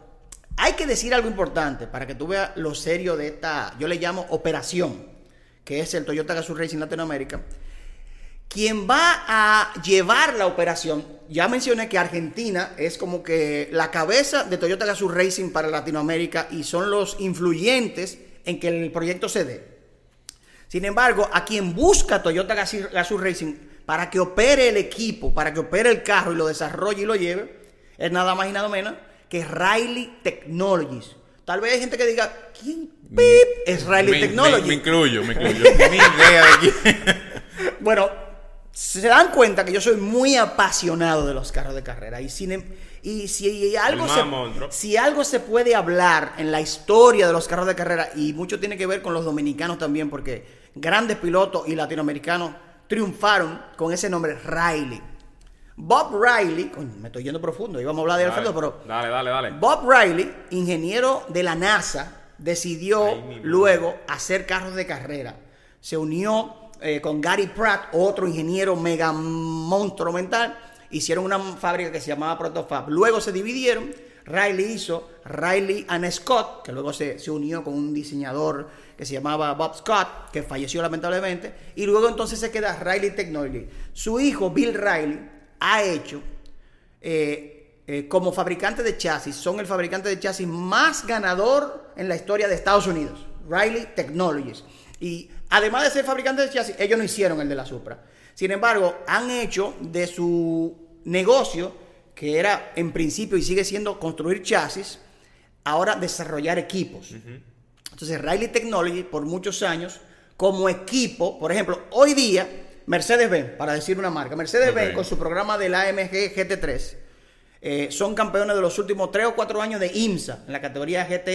hay 0.57 0.73
que 0.73 0.85
decir 0.85 1.13
algo 1.13 1.29
importante 1.29 1.87
para 1.87 2.05
que 2.05 2.15
tú 2.15 2.27
veas 2.27 2.51
lo 2.57 2.75
serio 2.75 3.15
de 3.15 3.27
esta, 3.27 3.73
yo 3.79 3.87
le 3.87 3.95
llamo 3.95 4.25
operación, 4.31 5.07
que 5.63 5.79
es 5.79 5.93
el 5.93 6.03
Toyota 6.03 6.33
Gazoo 6.33 6.57
Racing 6.57 6.79
Latinoamérica. 6.79 7.39
Quien 8.47 8.87
va 8.89 9.23
a 9.27 9.73
llevar 9.83 10.35
la 10.35 10.45
operación, 10.47 11.03
ya 11.27 11.47
mencioné 11.47 11.89
que 11.89 11.97
Argentina 11.97 12.71
es 12.77 12.97
como 12.97 13.21
que 13.21 13.67
la 13.71 13.91
cabeza 13.91 14.43
de 14.45 14.57
Toyota 14.57 14.85
Gazoo 14.85 15.09
Racing 15.09 15.51
para 15.51 15.67
Latinoamérica 15.67 16.47
y 16.51 16.63
son 16.63 16.89
los 16.89 17.17
influyentes 17.19 18.17
en 18.45 18.59
que 18.59 18.69
el 18.69 18.91
proyecto 18.91 19.27
se 19.27 19.43
dé. 19.43 19.75
Sin 20.69 20.85
embargo, 20.85 21.29
a 21.33 21.43
quien 21.43 21.73
busca 21.75 22.23
Toyota 22.23 22.55
Gazoo 22.55 23.17
Racing 23.17 23.53
para 23.85 24.09
que 24.09 24.19
opere 24.19 24.69
el 24.69 24.77
equipo, 24.77 25.33
para 25.33 25.53
que 25.53 25.59
opere 25.59 25.89
el 25.89 26.01
carro 26.03 26.31
y 26.31 26.35
lo 26.35 26.47
desarrolle 26.47 27.01
y 27.03 27.05
lo 27.05 27.15
lleve, 27.15 27.59
es 27.97 28.11
nada 28.11 28.35
más 28.35 28.47
y 28.47 28.51
nada 28.51 28.69
menos 28.69 28.93
que 29.29 29.43
Riley 29.43 30.19
Technologies. 30.23 31.15
Tal 31.43 31.59
vez 31.61 31.73
hay 31.73 31.79
gente 31.81 31.97
que 31.97 32.05
diga, 32.07 32.31
¿quién 32.59 32.89
pip 33.09 33.47
es 33.67 33.85
Riley 33.85 34.11
me, 34.11 34.19
Technologies? 34.19 34.61
me- 34.61 34.67
me 34.67 34.73
incluyo, 34.75 35.23
me 35.23 35.33
incluyo. 35.33 35.63
Ni 35.91 35.97
idea 35.97 36.45
de 36.45 36.69
quién. 36.81 37.21
Bueno, 37.81 38.09
se 38.75 39.07
dan 39.07 39.31
cuenta 39.31 39.63
que 39.63 39.71
yo 39.71 39.79
soy 39.79 39.95
muy 39.95 40.35
apasionado 40.35 41.25
de 41.25 41.33
los 41.33 41.53
carros 41.53 41.75
de 41.75 41.81
carrera 41.81 42.19
y, 42.19 42.27
sin 42.27 42.51
em- 42.51 42.65
y 43.03 43.29
si 43.29 43.73
algo 43.77 44.05
se, 44.05 44.19
más 44.19 44.27
monstruo. 44.27 44.67
si 44.69 44.97
algo 44.97 45.23
se 45.23 45.39
puede 45.39 45.75
hablar 45.75 46.33
en 46.37 46.51
la 46.51 46.59
historia 46.59 47.25
de 47.25 47.31
los 47.31 47.47
carros 47.47 47.67
de 47.67 47.73
carrera 47.75 48.09
y 48.17 48.33
mucho 48.33 48.59
tiene 48.59 48.75
que 48.75 48.85
ver 48.85 49.01
con 49.01 49.13
los 49.13 49.23
dominicanos 49.23 49.77
también 49.77 50.09
porque 50.09 50.45
grandes 50.75 51.15
pilotos 51.15 51.65
y 51.69 51.75
latinoamericanos 51.75 52.51
triunfaron 52.87 53.61
con 53.77 53.93
ese 53.93 54.09
nombre 54.09 54.37
Riley. 54.43 55.01
Bob 55.77 56.21
Riley, 56.21 56.65
coño, 56.65 56.95
me 56.99 57.07
estoy 57.07 57.23
yendo 57.23 57.39
profundo, 57.39 57.79
íbamos 57.79 57.99
a 57.99 58.01
hablar 58.01 58.19
de 58.19 58.25
Alfredo, 58.25 58.53
pero 58.53 58.81
Dale, 58.85 59.07
dale, 59.07 59.29
dale. 59.29 59.51
Bob 59.51 59.89
Riley, 59.89 60.35
ingeniero 60.49 61.23
de 61.29 61.43
la 61.43 61.55
NASA, 61.55 62.23
decidió 62.37 63.05
Ay, 63.05 63.39
luego 63.41 63.95
hacer 64.09 64.45
carros 64.45 64.75
de 64.75 64.85
carrera. 64.85 65.37
Se 65.79 65.95
unió 65.95 66.64
eh, 66.81 67.01
con 67.01 67.21
Gary 67.21 67.47
Pratt, 67.47 67.89
otro 67.93 68.27
ingeniero 68.27 68.75
mega 68.75 69.11
monstruo 69.11 70.11
mental. 70.11 70.57
Hicieron 70.91 71.25
una 71.25 71.39
fábrica 71.39 71.91
que 71.91 72.01
se 72.01 72.07
llamaba 72.07 72.37
Protofab. 72.37 72.89
Luego 72.89 73.19
se 73.21 73.31
dividieron. 73.31 73.93
Riley 74.25 74.73
hizo 74.73 75.07
Riley 75.25 75.85
and 75.87 76.09
Scott, 76.09 76.63
que 76.63 76.71
luego 76.71 76.91
se, 76.91 77.19
se 77.19 77.29
unió 77.29 77.63
con 77.63 77.75
un 77.75 77.93
diseñador 77.93 78.67
que 78.97 79.05
se 79.05 79.13
llamaba 79.13 79.53
Bob 79.53 79.75
Scott, 79.75 80.31
que 80.31 80.41
falleció 80.41 80.81
lamentablemente. 80.81 81.53
Y 81.75 81.85
luego 81.85 82.09
entonces 82.09 82.39
se 82.39 82.49
queda 82.49 82.79
Riley 82.79 83.11
Technology. 83.11 83.67
Su 83.93 84.19
hijo, 84.19 84.49
Bill 84.49 84.73
Riley, 84.73 85.29
ha 85.59 85.83
hecho 85.83 86.21
eh, 87.01 87.81
eh, 87.87 88.07
como 88.07 88.31
fabricante 88.31 88.81
de 88.81 88.97
chasis, 88.97 89.35
son 89.35 89.59
el 89.59 89.67
fabricante 89.67 90.09
de 90.09 90.19
chasis 90.19 90.47
más 90.47 91.05
ganador 91.05 91.91
en 91.95 92.09
la 92.09 92.15
historia 92.15 92.47
de 92.47 92.55
Estados 92.55 92.87
Unidos, 92.87 93.25
Riley 93.47 93.89
Technologies. 93.95 94.63
Y 94.99 95.29
además 95.49 95.83
de 95.83 95.91
ser 95.91 96.05
fabricante 96.05 96.41
de 96.41 96.49
chasis, 96.49 96.75
ellos 96.79 96.97
no 96.97 97.03
hicieron 97.03 97.41
el 97.41 97.49
de 97.49 97.55
la 97.55 97.65
Supra. 97.65 98.03
Sin 98.33 98.51
embargo, 98.51 98.97
han 99.07 99.31
hecho 99.31 99.75
de 99.79 100.07
su 100.07 100.75
negocio, 101.05 101.73
que 102.13 102.37
era 102.37 102.73
en 102.75 102.91
principio 102.91 103.37
y 103.37 103.41
sigue 103.41 103.63
siendo 103.63 103.99
construir 103.99 104.43
chasis, 104.43 104.99
ahora 105.63 105.95
desarrollar 105.95 106.59
equipos. 106.59 107.13
Entonces, 107.91 108.21
Riley 108.21 108.49
Technology, 108.49 109.03
por 109.03 109.23
muchos 109.25 109.63
años, 109.63 110.01
como 110.37 110.67
equipo, 110.67 111.39
por 111.39 111.51
ejemplo, 111.51 111.83
hoy 111.91 112.13
día, 112.13 112.47
Mercedes-Benz, 112.85 113.51
para 113.57 113.73
decir 113.73 113.97
una 113.97 114.09
marca, 114.09 114.35
Mercedes-Benz 114.35 114.93
con 114.93 115.05
su 115.05 115.17
programa 115.17 115.57
del 115.57 115.73
AMG 115.73 116.35
GT3, 116.35 116.97
eh, 117.61 117.87
son 117.89 118.13
campeones 118.13 118.55
de 118.55 118.61
los 118.61 118.77
últimos 118.77 119.11
3 119.11 119.27
o 119.27 119.35
4 119.35 119.61
años 119.61 119.79
de 119.79 119.87
IMSA, 119.87 120.43
en 120.45 120.53
la 120.53 120.61
categoría 120.61 121.05
GT, 121.05 121.27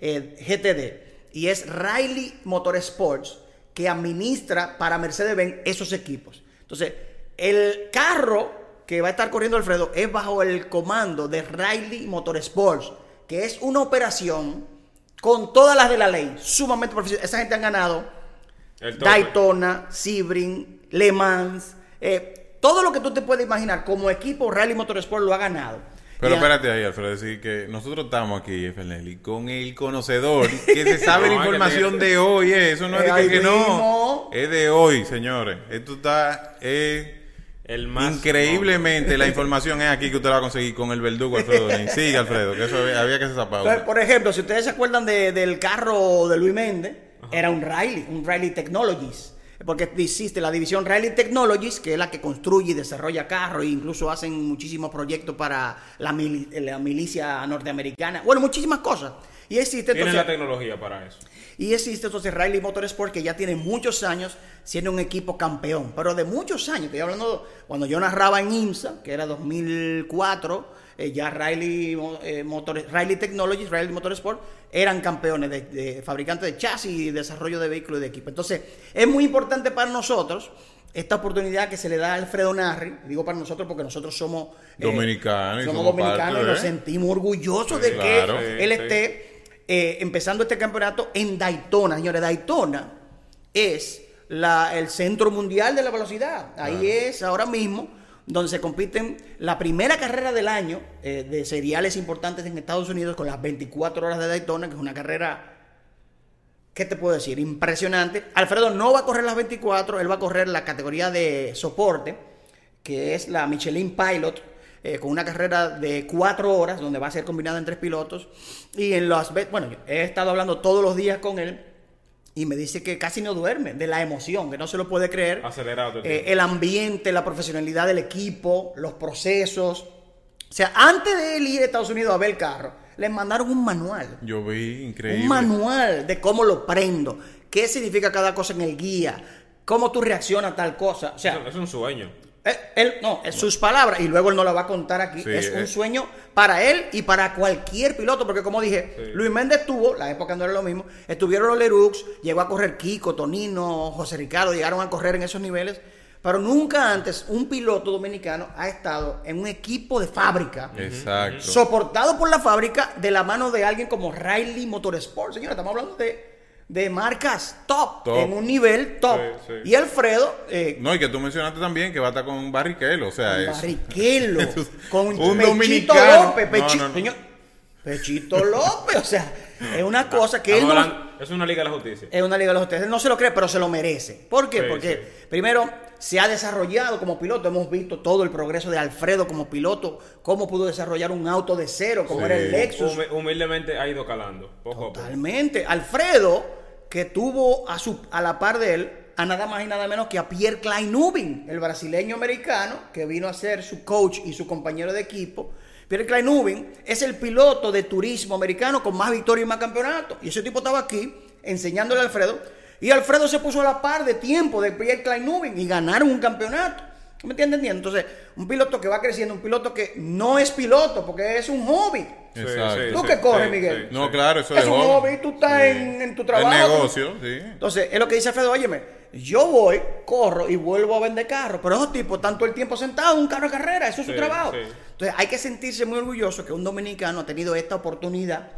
eh, 0.00 0.36
GTD. 0.46 1.32
Y 1.32 1.48
es 1.48 1.66
Riley 1.66 2.40
Motorsports 2.44 3.38
que 3.74 3.88
administra 3.88 4.76
para 4.78 4.98
Mercedes-Benz 4.98 5.56
esos 5.64 5.92
equipos. 5.92 6.42
Entonces, 6.60 6.92
el 7.36 7.90
carro 7.92 8.62
que 8.86 9.00
va 9.00 9.08
a 9.08 9.10
estar 9.12 9.30
corriendo 9.30 9.56
Alfredo 9.56 9.90
es 9.94 10.10
bajo 10.10 10.42
el 10.42 10.68
comando 10.68 11.28
de 11.28 11.42
Riley 11.42 12.06
Motorsports, 12.06 12.92
que 13.26 13.44
es 13.44 13.58
una 13.60 13.80
operación 13.80 14.66
con 15.20 15.52
todas 15.52 15.76
las 15.76 15.88
de 15.88 15.98
la 15.98 16.08
ley, 16.08 16.36
sumamente 16.40 16.94
profesional. 16.94 17.24
Esa 17.24 17.38
gente 17.38 17.54
han 17.54 17.62
ganado. 17.62 18.04
Daytona, 18.98 19.86
Sebring, 19.90 20.88
Le 20.90 21.12
Mans, 21.12 21.76
eh, 22.00 22.56
todo 22.60 22.82
lo 22.82 22.92
que 22.92 23.00
tú 23.00 23.12
te 23.12 23.22
puedes 23.22 23.46
imaginar 23.46 23.84
como 23.84 24.10
equipo 24.10 24.50
Rally 24.50 24.74
Motorsport 24.74 25.24
lo 25.24 25.32
ha 25.32 25.38
ganado. 25.38 25.78
Pero 26.22 26.34
espérate 26.36 26.70
ahí, 26.70 26.84
Alfredo, 26.84 27.10
decir 27.10 27.40
que 27.40 27.66
nosotros 27.68 28.04
estamos 28.06 28.40
aquí, 28.40 28.70
Fernelli, 28.70 29.16
con 29.16 29.48
el 29.48 29.74
conocedor 29.74 30.48
que 30.64 30.84
se 30.84 30.98
sabe 31.04 31.26
No, 31.28 31.34
la 31.34 31.40
información 31.40 31.98
de 31.98 32.16
hoy, 32.16 32.52
eh, 32.52 32.72
eso 32.72 32.88
no 32.88 32.98
es 33.00 33.10
Eh, 33.10 33.12
de 33.12 33.22
que, 33.28 33.38
que 33.38 33.40
no, 33.42 34.30
es 34.32 34.48
de 34.48 34.70
hoy, 34.70 35.04
señores. 35.04 35.58
Esto 35.70 35.94
está 35.94 36.56
eh, 36.60 37.22
El 37.64 37.88
más 37.88 38.14
increíblemente, 38.14 39.18
la 39.18 39.26
información 39.26 39.82
es 39.82 39.88
aquí 39.90 40.10
que 40.10 40.16
usted 40.16 40.28
la 40.28 40.36
va 40.36 40.38
a 40.38 40.42
conseguir 40.42 40.74
con 40.74 40.92
el 40.92 41.00
verdugo 41.00 41.36
Alfredo. 41.38 41.68
Sigue, 41.94 42.16
Alfredo, 42.16 42.54
que 42.54 42.64
eso 42.64 42.78
había, 42.80 43.00
había 43.00 43.18
que 43.18 43.24
hacer 43.24 43.36
esa 43.36 43.50
pausa. 43.50 43.84
por 43.84 43.98
ejemplo, 43.98 44.32
si 44.32 44.40
ustedes 44.42 44.64
se 44.64 44.70
acuerdan 44.70 45.04
de- 45.04 45.32
del 45.32 45.58
carro 45.58 46.28
de 46.28 46.36
Luis 46.38 46.54
Méndez, 46.54 46.96
era 47.32 47.50
un 47.50 47.62
Riley, 47.62 48.06
un 48.08 48.24
Riley 48.26 48.50
Technologies. 48.50 49.34
Porque 49.64 49.90
existe 49.96 50.40
la 50.40 50.50
división 50.50 50.84
Riley 50.84 51.14
Technologies, 51.14 51.78
que 51.80 51.92
es 51.92 51.98
la 51.98 52.10
que 52.10 52.20
construye 52.20 52.72
y 52.72 52.74
desarrolla 52.74 53.28
carros, 53.28 53.62
e 53.62 53.66
incluso 53.68 54.10
hacen 54.10 54.32
muchísimos 54.48 54.90
proyectos 54.90 55.36
para 55.36 55.76
la, 55.98 56.12
mili- 56.12 56.48
la 56.60 56.78
milicia 56.78 57.46
norteamericana. 57.46 58.22
Bueno, 58.24 58.40
muchísimas 58.40 58.80
cosas. 58.80 59.12
Y 59.48 59.58
existe 59.58 59.92
Tienen 59.92 60.08
entonces, 60.14 60.26
la 60.26 60.32
tecnología 60.32 60.80
para 60.80 61.06
eso. 61.06 61.18
y 61.58 61.74
existe 61.74 62.06
entonces 62.06 62.32
Riley 62.32 62.60
Motorsport, 62.60 63.12
que 63.12 63.22
ya 63.22 63.36
tiene 63.36 63.54
muchos 63.54 64.02
años 64.02 64.36
siendo 64.64 64.90
un 64.90 64.98
equipo 64.98 65.36
campeón, 65.36 65.92
pero 65.94 66.14
de 66.14 66.24
muchos 66.24 66.68
años. 66.70 66.86
Estoy 66.86 67.00
hablando 67.00 67.46
cuando 67.68 67.84
yo 67.86 68.00
narraba 68.00 68.40
en 68.40 68.50
IMSA, 68.52 69.02
que 69.02 69.12
era 69.12 69.26
2004, 69.26 70.81
eh, 71.02 71.12
ya 71.12 71.30
Riley, 71.30 71.98
eh, 72.22 72.44
Motor- 72.44 72.86
Riley 72.90 73.16
Technologies, 73.16 73.70
Riley 73.70 73.92
Motorsport, 73.92 74.40
eran 74.70 75.00
campeones 75.00 75.50
de, 75.50 75.60
de 75.62 76.02
fabricantes 76.02 76.50
de 76.52 76.56
chasis 76.56 76.90
y 76.92 77.10
desarrollo 77.10 77.58
de 77.60 77.68
vehículos 77.68 77.98
y 77.98 78.02
de 78.02 78.06
equipo. 78.08 78.28
Entonces, 78.30 78.60
es 78.94 79.06
muy 79.08 79.24
importante 79.24 79.70
para 79.70 79.90
nosotros 79.90 80.50
esta 80.94 81.16
oportunidad 81.16 81.68
que 81.70 81.76
se 81.78 81.88
le 81.88 81.96
da 81.96 82.12
a 82.12 82.14
Alfredo 82.16 82.52
Narri, 82.52 82.94
digo 83.08 83.24
para 83.24 83.38
nosotros 83.38 83.66
porque 83.66 83.82
nosotros 83.82 84.16
somos 84.16 84.48
eh, 84.78 84.84
Dominicanos 84.84 85.62
y 85.62 85.66
somos 85.66 85.78
somos 85.82 85.96
dominicanos 85.96 86.34
parte 86.34 86.42
y 86.42 86.46
nos 86.52 86.60
sentimos 86.60 87.10
orgullosos 87.10 87.78
Sí, 87.78 87.90
de 87.90 87.92
claro. 87.96 88.38
que 88.38 88.44
Sí, 88.46 88.52
él 88.62 88.68
sí. 88.70 88.82
esté 88.82 89.42
eh, 89.68 89.96
empezando 90.00 90.42
este 90.42 90.58
campeonato 90.58 91.08
en 91.14 91.38
Daytona. 91.38 91.96
Señores, 91.96 92.20
Daytona 92.20 92.92
es 93.54 94.02
la- 94.28 94.76
el 94.78 94.88
centro 94.88 95.30
mundial 95.30 95.74
de 95.76 95.82
la 95.82 95.90
velocidad. 95.90 96.48
Ahí 96.56 96.86
es 96.88 97.22
ahora 97.22 97.46
mismo 97.46 97.88
donde 98.26 98.48
se 98.48 98.60
compiten 98.60 99.16
la 99.38 99.58
primera 99.58 99.96
carrera 99.96 100.32
del 100.32 100.48
año 100.48 100.80
eh, 101.02 101.26
de 101.28 101.44
seriales 101.44 101.96
importantes 101.96 102.46
en 102.46 102.56
Estados 102.56 102.88
Unidos 102.88 103.16
con 103.16 103.26
las 103.26 103.40
24 103.40 104.06
horas 104.06 104.18
de 104.18 104.28
Daytona, 104.28 104.68
que 104.68 104.74
es 104.74 104.80
una 104.80 104.94
carrera, 104.94 105.56
¿qué 106.74 106.84
te 106.84 106.96
puedo 106.96 107.14
decir? 107.14 107.38
Impresionante. 107.38 108.24
Alfredo 108.34 108.70
no 108.70 108.92
va 108.92 109.00
a 109.00 109.04
correr 109.04 109.24
las 109.24 109.34
24, 109.34 110.00
él 110.00 110.10
va 110.10 110.14
a 110.14 110.20
correr 110.20 110.48
la 110.48 110.64
categoría 110.64 111.10
de 111.10 111.52
soporte, 111.54 112.16
que 112.82 113.14
es 113.14 113.28
la 113.28 113.46
Michelin 113.46 113.96
Pilot, 113.96 114.42
eh, 114.84 114.98
con 114.98 115.10
una 115.10 115.24
carrera 115.24 115.70
de 115.70 116.06
cuatro 116.06 116.56
horas, 116.56 116.80
donde 116.80 116.98
va 116.98 117.08
a 117.08 117.12
ser 117.12 117.24
combinada 117.24 117.58
en 117.58 117.64
tres 117.64 117.78
pilotos. 117.78 118.28
Y 118.76 118.92
en 118.92 119.08
las 119.08 119.32
bueno, 119.50 119.70
yo 119.70 119.78
he 119.86 120.02
estado 120.02 120.30
hablando 120.30 120.58
todos 120.58 120.82
los 120.82 120.96
días 120.96 121.18
con 121.18 121.38
él 121.38 121.71
y 122.34 122.46
me 122.46 122.56
dice 122.56 122.82
que 122.82 122.98
casi 122.98 123.20
no 123.20 123.34
duerme 123.34 123.74
de 123.74 123.86
la 123.86 124.00
emoción, 124.02 124.50
que 124.50 124.56
no 124.58 124.66
se 124.66 124.76
lo 124.78 124.88
puede 124.88 125.10
creer. 125.10 125.44
Acelerado. 125.44 126.00
el 126.00 126.06
Eh, 126.06 126.24
el 126.32 126.40
ambiente, 126.40 127.12
la 127.12 127.24
profesionalidad 127.24 127.86
del 127.86 127.98
equipo, 127.98 128.72
los 128.76 128.94
procesos. 128.94 129.82
O 129.82 130.54
sea, 130.54 130.72
antes 130.74 131.16
de 131.16 131.36
él 131.36 131.46
ir 131.46 131.60
a 131.62 131.64
Estados 131.66 131.90
Unidos 131.90 132.14
a 132.14 132.16
ver 132.18 132.30
el 132.30 132.36
carro, 132.36 132.72
le 132.96 133.08
mandaron 133.08 133.50
un 133.50 133.64
manual. 133.64 134.18
Yo 134.22 134.44
vi 134.44 134.82
increíble. 134.82 135.22
Un 135.22 135.28
manual 135.28 136.06
de 136.06 136.20
cómo 136.20 136.44
lo 136.44 136.64
prendo, 136.66 137.18
qué 137.50 137.68
significa 137.68 138.10
cada 138.12 138.34
cosa 138.34 138.52
en 138.54 138.62
el 138.62 138.76
guía, 138.76 139.22
cómo 139.64 139.90
tú 139.92 140.00
reaccionas 140.00 140.52
a 140.52 140.56
tal 140.56 140.76
cosa. 140.76 141.12
O 141.14 141.18
sea, 141.18 141.38
Eso- 141.38 141.48
es 141.48 141.54
un 141.54 141.66
sueño. 141.66 142.10
Él, 142.44 142.56
él- 142.76 142.94
no, 143.02 143.20
es 143.24 143.34
sus 143.34 143.56
palabras 143.56 144.00
y 144.00 144.08
luego 144.08 144.30
él 144.30 144.36
no 144.36 144.44
la 144.44 144.52
va 144.52 144.62
a 144.62 144.66
contar 144.66 145.00
aquí. 145.00 145.22
Sí, 145.22 145.30
es 145.30 145.50
un 145.50 145.60
eh. 145.60 145.66
sueño 145.66 146.06
para 146.34 146.62
él 146.62 146.86
y 146.92 147.02
para 147.02 147.34
cualquier 147.34 147.96
piloto, 147.96 148.26
porque 148.26 148.42
como 148.42 148.60
dije, 148.60 148.94
Sí. 148.96 149.10
Luis 149.14 149.30
Méndez 149.30 149.64
tuvo, 149.66 149.94
la 149.94 150.10
época 150.10 150.34
no 150.34 150.44
era 150.44 150.52
lo 150.52 150.62
mismo, 150.62 150.84
estuvieron 151.06 151.48
los 151.48 151.58
Lerux, 151.58 152.04
llegó 152.22 152.40
a 152.40 152.48
correr 152.48 152.76
Kiko, 152.76 153.14
Tonino, 153.14 153.90
José 153.92 154.16
Ricardo, 154.16 154.52
llegaron 154.54 154.80
a 154.80 154.88
correr 154.90 155.14
en 155.16 155.22
esos 155.22 155.40
niveles, 155.40 155.80
pero 156.22 156.38
nunca 156.38 156.92
antes 156.92 157.24
un 157.28 157.48
piloto 157.48 157.90
dominicano 157.90 158.48
ha 158.56 158.68
estado 158.68 159.20
en 159.24 159.40
un 159.40 159.46
equipo 159.48 159.98
de 160.00 160.06
fábrica. 160.06 160.70
Exacto. 160.76 161.42
Soportado 161.42 162.16
por 162.16 162.30
la 162.30 162.38
fábrica 162.38 162.92
de 162.96 163.10
la 163.10 163.24
mano 163.24 163.50
de 163.50 163.64
alguien 163.64 163.88
como 163.88 164.12
Riley 164.12 164.66
Motorsport. 164.66 165.34
Señora, 165.34 165.52
estamos 165.52 165.70
hablando 165.70 165.96
de, 165.96 166.31
de 166.72 166.88
marcas 166.88 167.54
top, 167.66 168.02
Top. 168.02 168.16
en 168.16 168.32
un 168.32 168.46
nivel 168.46 168.98
top. 168.98 169.20
Sí, 169.46 169.52
sí. 169.62 169.70
Y 169.70 169.74
Alfredo, 169.74 170.34
eh, 170.48 170.78
No, 170.80 170.94
y 170.94 170.98
que 170.98 171.08
tú 171.08 171.20
mencionaste 171.20 171.60
también 171.60 171.92
que 171.92 172.00
va 172.00 172.06
a 172.06 172.10
estar 172.10 172.24
con 172.24 172.50
Barrichello, 172.50 173.08
o 173.08 173.12
sea, 173.12 173.38
es... 173.42 173.48
Barrichello, 173.48 174.38
con 174.90 175.08
Un 175.08 175.36
Pechito 175.36 175.46
dominicano. 175.48 176.24
López, 176.24 176.50
No, 176.50 176.56
Pechi- 176.56 176.76
no, 176.78 176.88
no. 176.88 176.94
señor, 176.94 177.14
Pechito 177.84 178.42
López, 178.44 178.96
o 178.96 179.04
sea, 179.04 179.32
es 179.76 179.82
una 179.82 180.08
cosa 180.08 180.42
que 180.42 180.56
él 180.56 180.64
hablando- 180.64 181.10
es 181.20 181.30
una 181.30 181.44
liga 181.44 181.62
de 181.62 181.68
la 181.68 181.74
justicia. 181.74 182.08
es 182.10 182.22
una 182.22 182.38
liga 182.38 182.50
de 182.50 182.54
los 182.54 182.62
hoteles, 182.64 182.84
él 182.84 182.90
no 182.90 182.98
se 182.98 183.08
lo 183.10 183.16
cree, 183.18 183.32
pero 183.32 183.46
se 183.48 183.58
lo 183.58 183.68
merece. 183.68 184.14
¿Por 184.30 184.48
qué? 184.48 184.60
Sí, 184.62 184.64
Porque 184.68 184.96
primero 185.28 185.68
se 185.98 186.18
ha 186.18 186.26
desarrollado 186.26 186.98
como 186.98 187.18
piloto, 187.18 187.48
hemos 187.48 187.70
visto 187.70 187.98
todo 188.00 188.22
el 188.24 188.30
progreso 188.30 188.70
de 188.70 188.78
Alfredo 188.78 189.28
como 189.28 189.48
piloto, 189.50 189.98
cómo 190.22 190.48
pudo 190.48 190.64
desarrollar 190.66 191.12
un 191.12 191.28
auto 191.28 191.54
de 191.54 191.68
cero, 191.68 192.06
como 192.08 192.24
era 192.24 192.36
el 192.36 192.50
Lexus. 192.50 192.96
Humi- 192.96 193.10
humildemente 193.12 193.78
ha 193.78 193.86
ido 193.86 194.06
calando. 194.06 194.50
Poco 194.64 194.76
a 194.76 194.78
poco. 194.88 194.92
Totalmente. 195.00 195.64
Alfredo, 195.66 196.61
que 196.92 197.06
tuvo 197.06 197.66
a, 197.70 197.78
su, 197.78 197.98
a 198.10 198.20
la 198.20 198.38
par 198.38 198.58
de 198.58 198.74
él 198.74 198.92
a 199.16 199.24
nada 199.24 199.46
más 199.46 199.64
y 199.64 199.66
nada 199.66 199.88
menos 199.88 200.08
que 200.08 200.18
a 200.18 200.28
Pierre 200.28 200.60
Klein 200.60 200.92
Nubin, 200.92 201.46
el 201.48 201.58
brasileño 201.58 202.16
americano, 202.16 202.74
que 202.92 203.06
vino 203.06 203.28
a 203.28 203.32
ser 203.32 203.62
su 203.62 203.82
coach 203.82 204.18
y 204.26 204.34
su 204.34 204.46
compañero 204.46 204.92
de 204.92 205.00
equipo. 205.00 205.52
Pierre 205.88 206.04
Klein 206.04 206.26
Nubin 206.26 206.70
es 206.84 207.00
el 207.00 207.16
piloto 207.16 207.72
de 207.72 207.84
turismo 207.84 208.34
americano 208.34 208.82
con 208.82 208.94
más 208.94 209.10
victorias 209.10 209.46
y 209.46 209.48
más 209.48 209.56
campeonatos. 209.56 210.18
Y 210.20 210.28
ese 210.28 210.42
tipo 210.42 210.58
estaba 210.58 210.80
aquí 210.80 211.14
enseñándole 211.42 212.02
a 212.02 212.04
Alfredo. 212.04 212.38
Y 212.78 212.90
Alfredo 212.90 213.26
se 213.26 213.38
puso 213.38 213.62
a 213.62 213.64
la 213.64 213.80
par 213.80 214.04
de 214.04 214.12
tiempo 214.12 214.60
de 214.60 214.72
Pierre 214.72 215.02
Klein 215.02 215.24
Nubin 215.24 215.58
y 215.58 215.66
ganaron 215.66 216.10
un 216.10 216.18
campeonato. 216.18 216.84
¿Me 217.24 217.30
entiendes? 217.30 217.60
Entonces, 217.64 218.04
un 218.36 218.48
piloto 218.48 218.80
que 218.80 218.88
va 218.88 219.00
creciendo, 219.00 219.34
un 219.34 219.40
piloto 219.40 219.72
que 219.72 219.92
no 219.96 220.38
es 220.38 220.50
piloto 220.50 221.06
porque 221.06 221.38
es 221.38 221.48
un 221.48 221.64
hobby. 221.66 222.06
Sí, 222.34 222.40
Exacto. 222.40 222.74
sí, 222.82 222.92
¿Tú 222.92 223.00
sí, 223.00 223.06
qué 223.06 223.20
corres, 223.20 223.44
sí, 223.46 223.50
Miguel? 223.52 223.86
sí, 223.90 223.94
No, 223.94 224.06
sí. 224.06 224.10
claro, 224.12 224.40
eso 224.40 224.56
Es 224.56 224.62
es 224.62 224.66
un 224.68 224.72
hobby. 224.80 225.10
hobby, 225.10 225.16
tú 225.22 225.30
estás 225.34 225.62
Sí. 225.62 225.68
en, 225.68 226.02
en 226.02 226.14
tu 226.14 226.22
El 226.22 226.26
trabajo. 226.26 226.50
negocio, 226.56 227.12
sí. 227.22 227.38
Entonces, 227.42 227.88
es 227.92 227.98
lo 227.98 228.08
que 228.08 228.14
dice 228.16 228.28
Alfredo, 228.30 228.50
óyeme, 228.50 228.82
yo 229.12 229.46
voy, 229.46 229.80
corro 230.06 230.48
y 230.48 230.56
vuelvo 230.56 230.96
a 230.96 231.00
vender 231.00 231.26
carros, 231.26 231.60
pero 231.62 231.74
esos 231.76 231.92
tipos 231.92 232.16
están 232.18 232.38
todo 232.38 232.46
el 232.48 232.54
tiempo 232.54 232.76
sentados 232.76 233.14
en 233.16 233.20
un 233.20 233.28
carro 233.28 233.46
de 233.48 233.52
carrera, 233.52 233.88
eso 233.88 234.00
es 234.00 234.06
su 234.06 234.14
trabajo. 234.16 234.52
sí. 234.52 234.58
Entonces, 234.92 235.14
hay 235.18 235.26
que 235.26 235.38
sentirse 235.38 235.84
muy 235.84 235.98
orgulloso 235.98 236.44
que 236.46 236.52
un 236.52 236.64
dominicano 236.64 237.20
ha 237.20 237.26
tenido 237.26 237.54
esta 237.54 237.74
oportunidad 237.76 238.48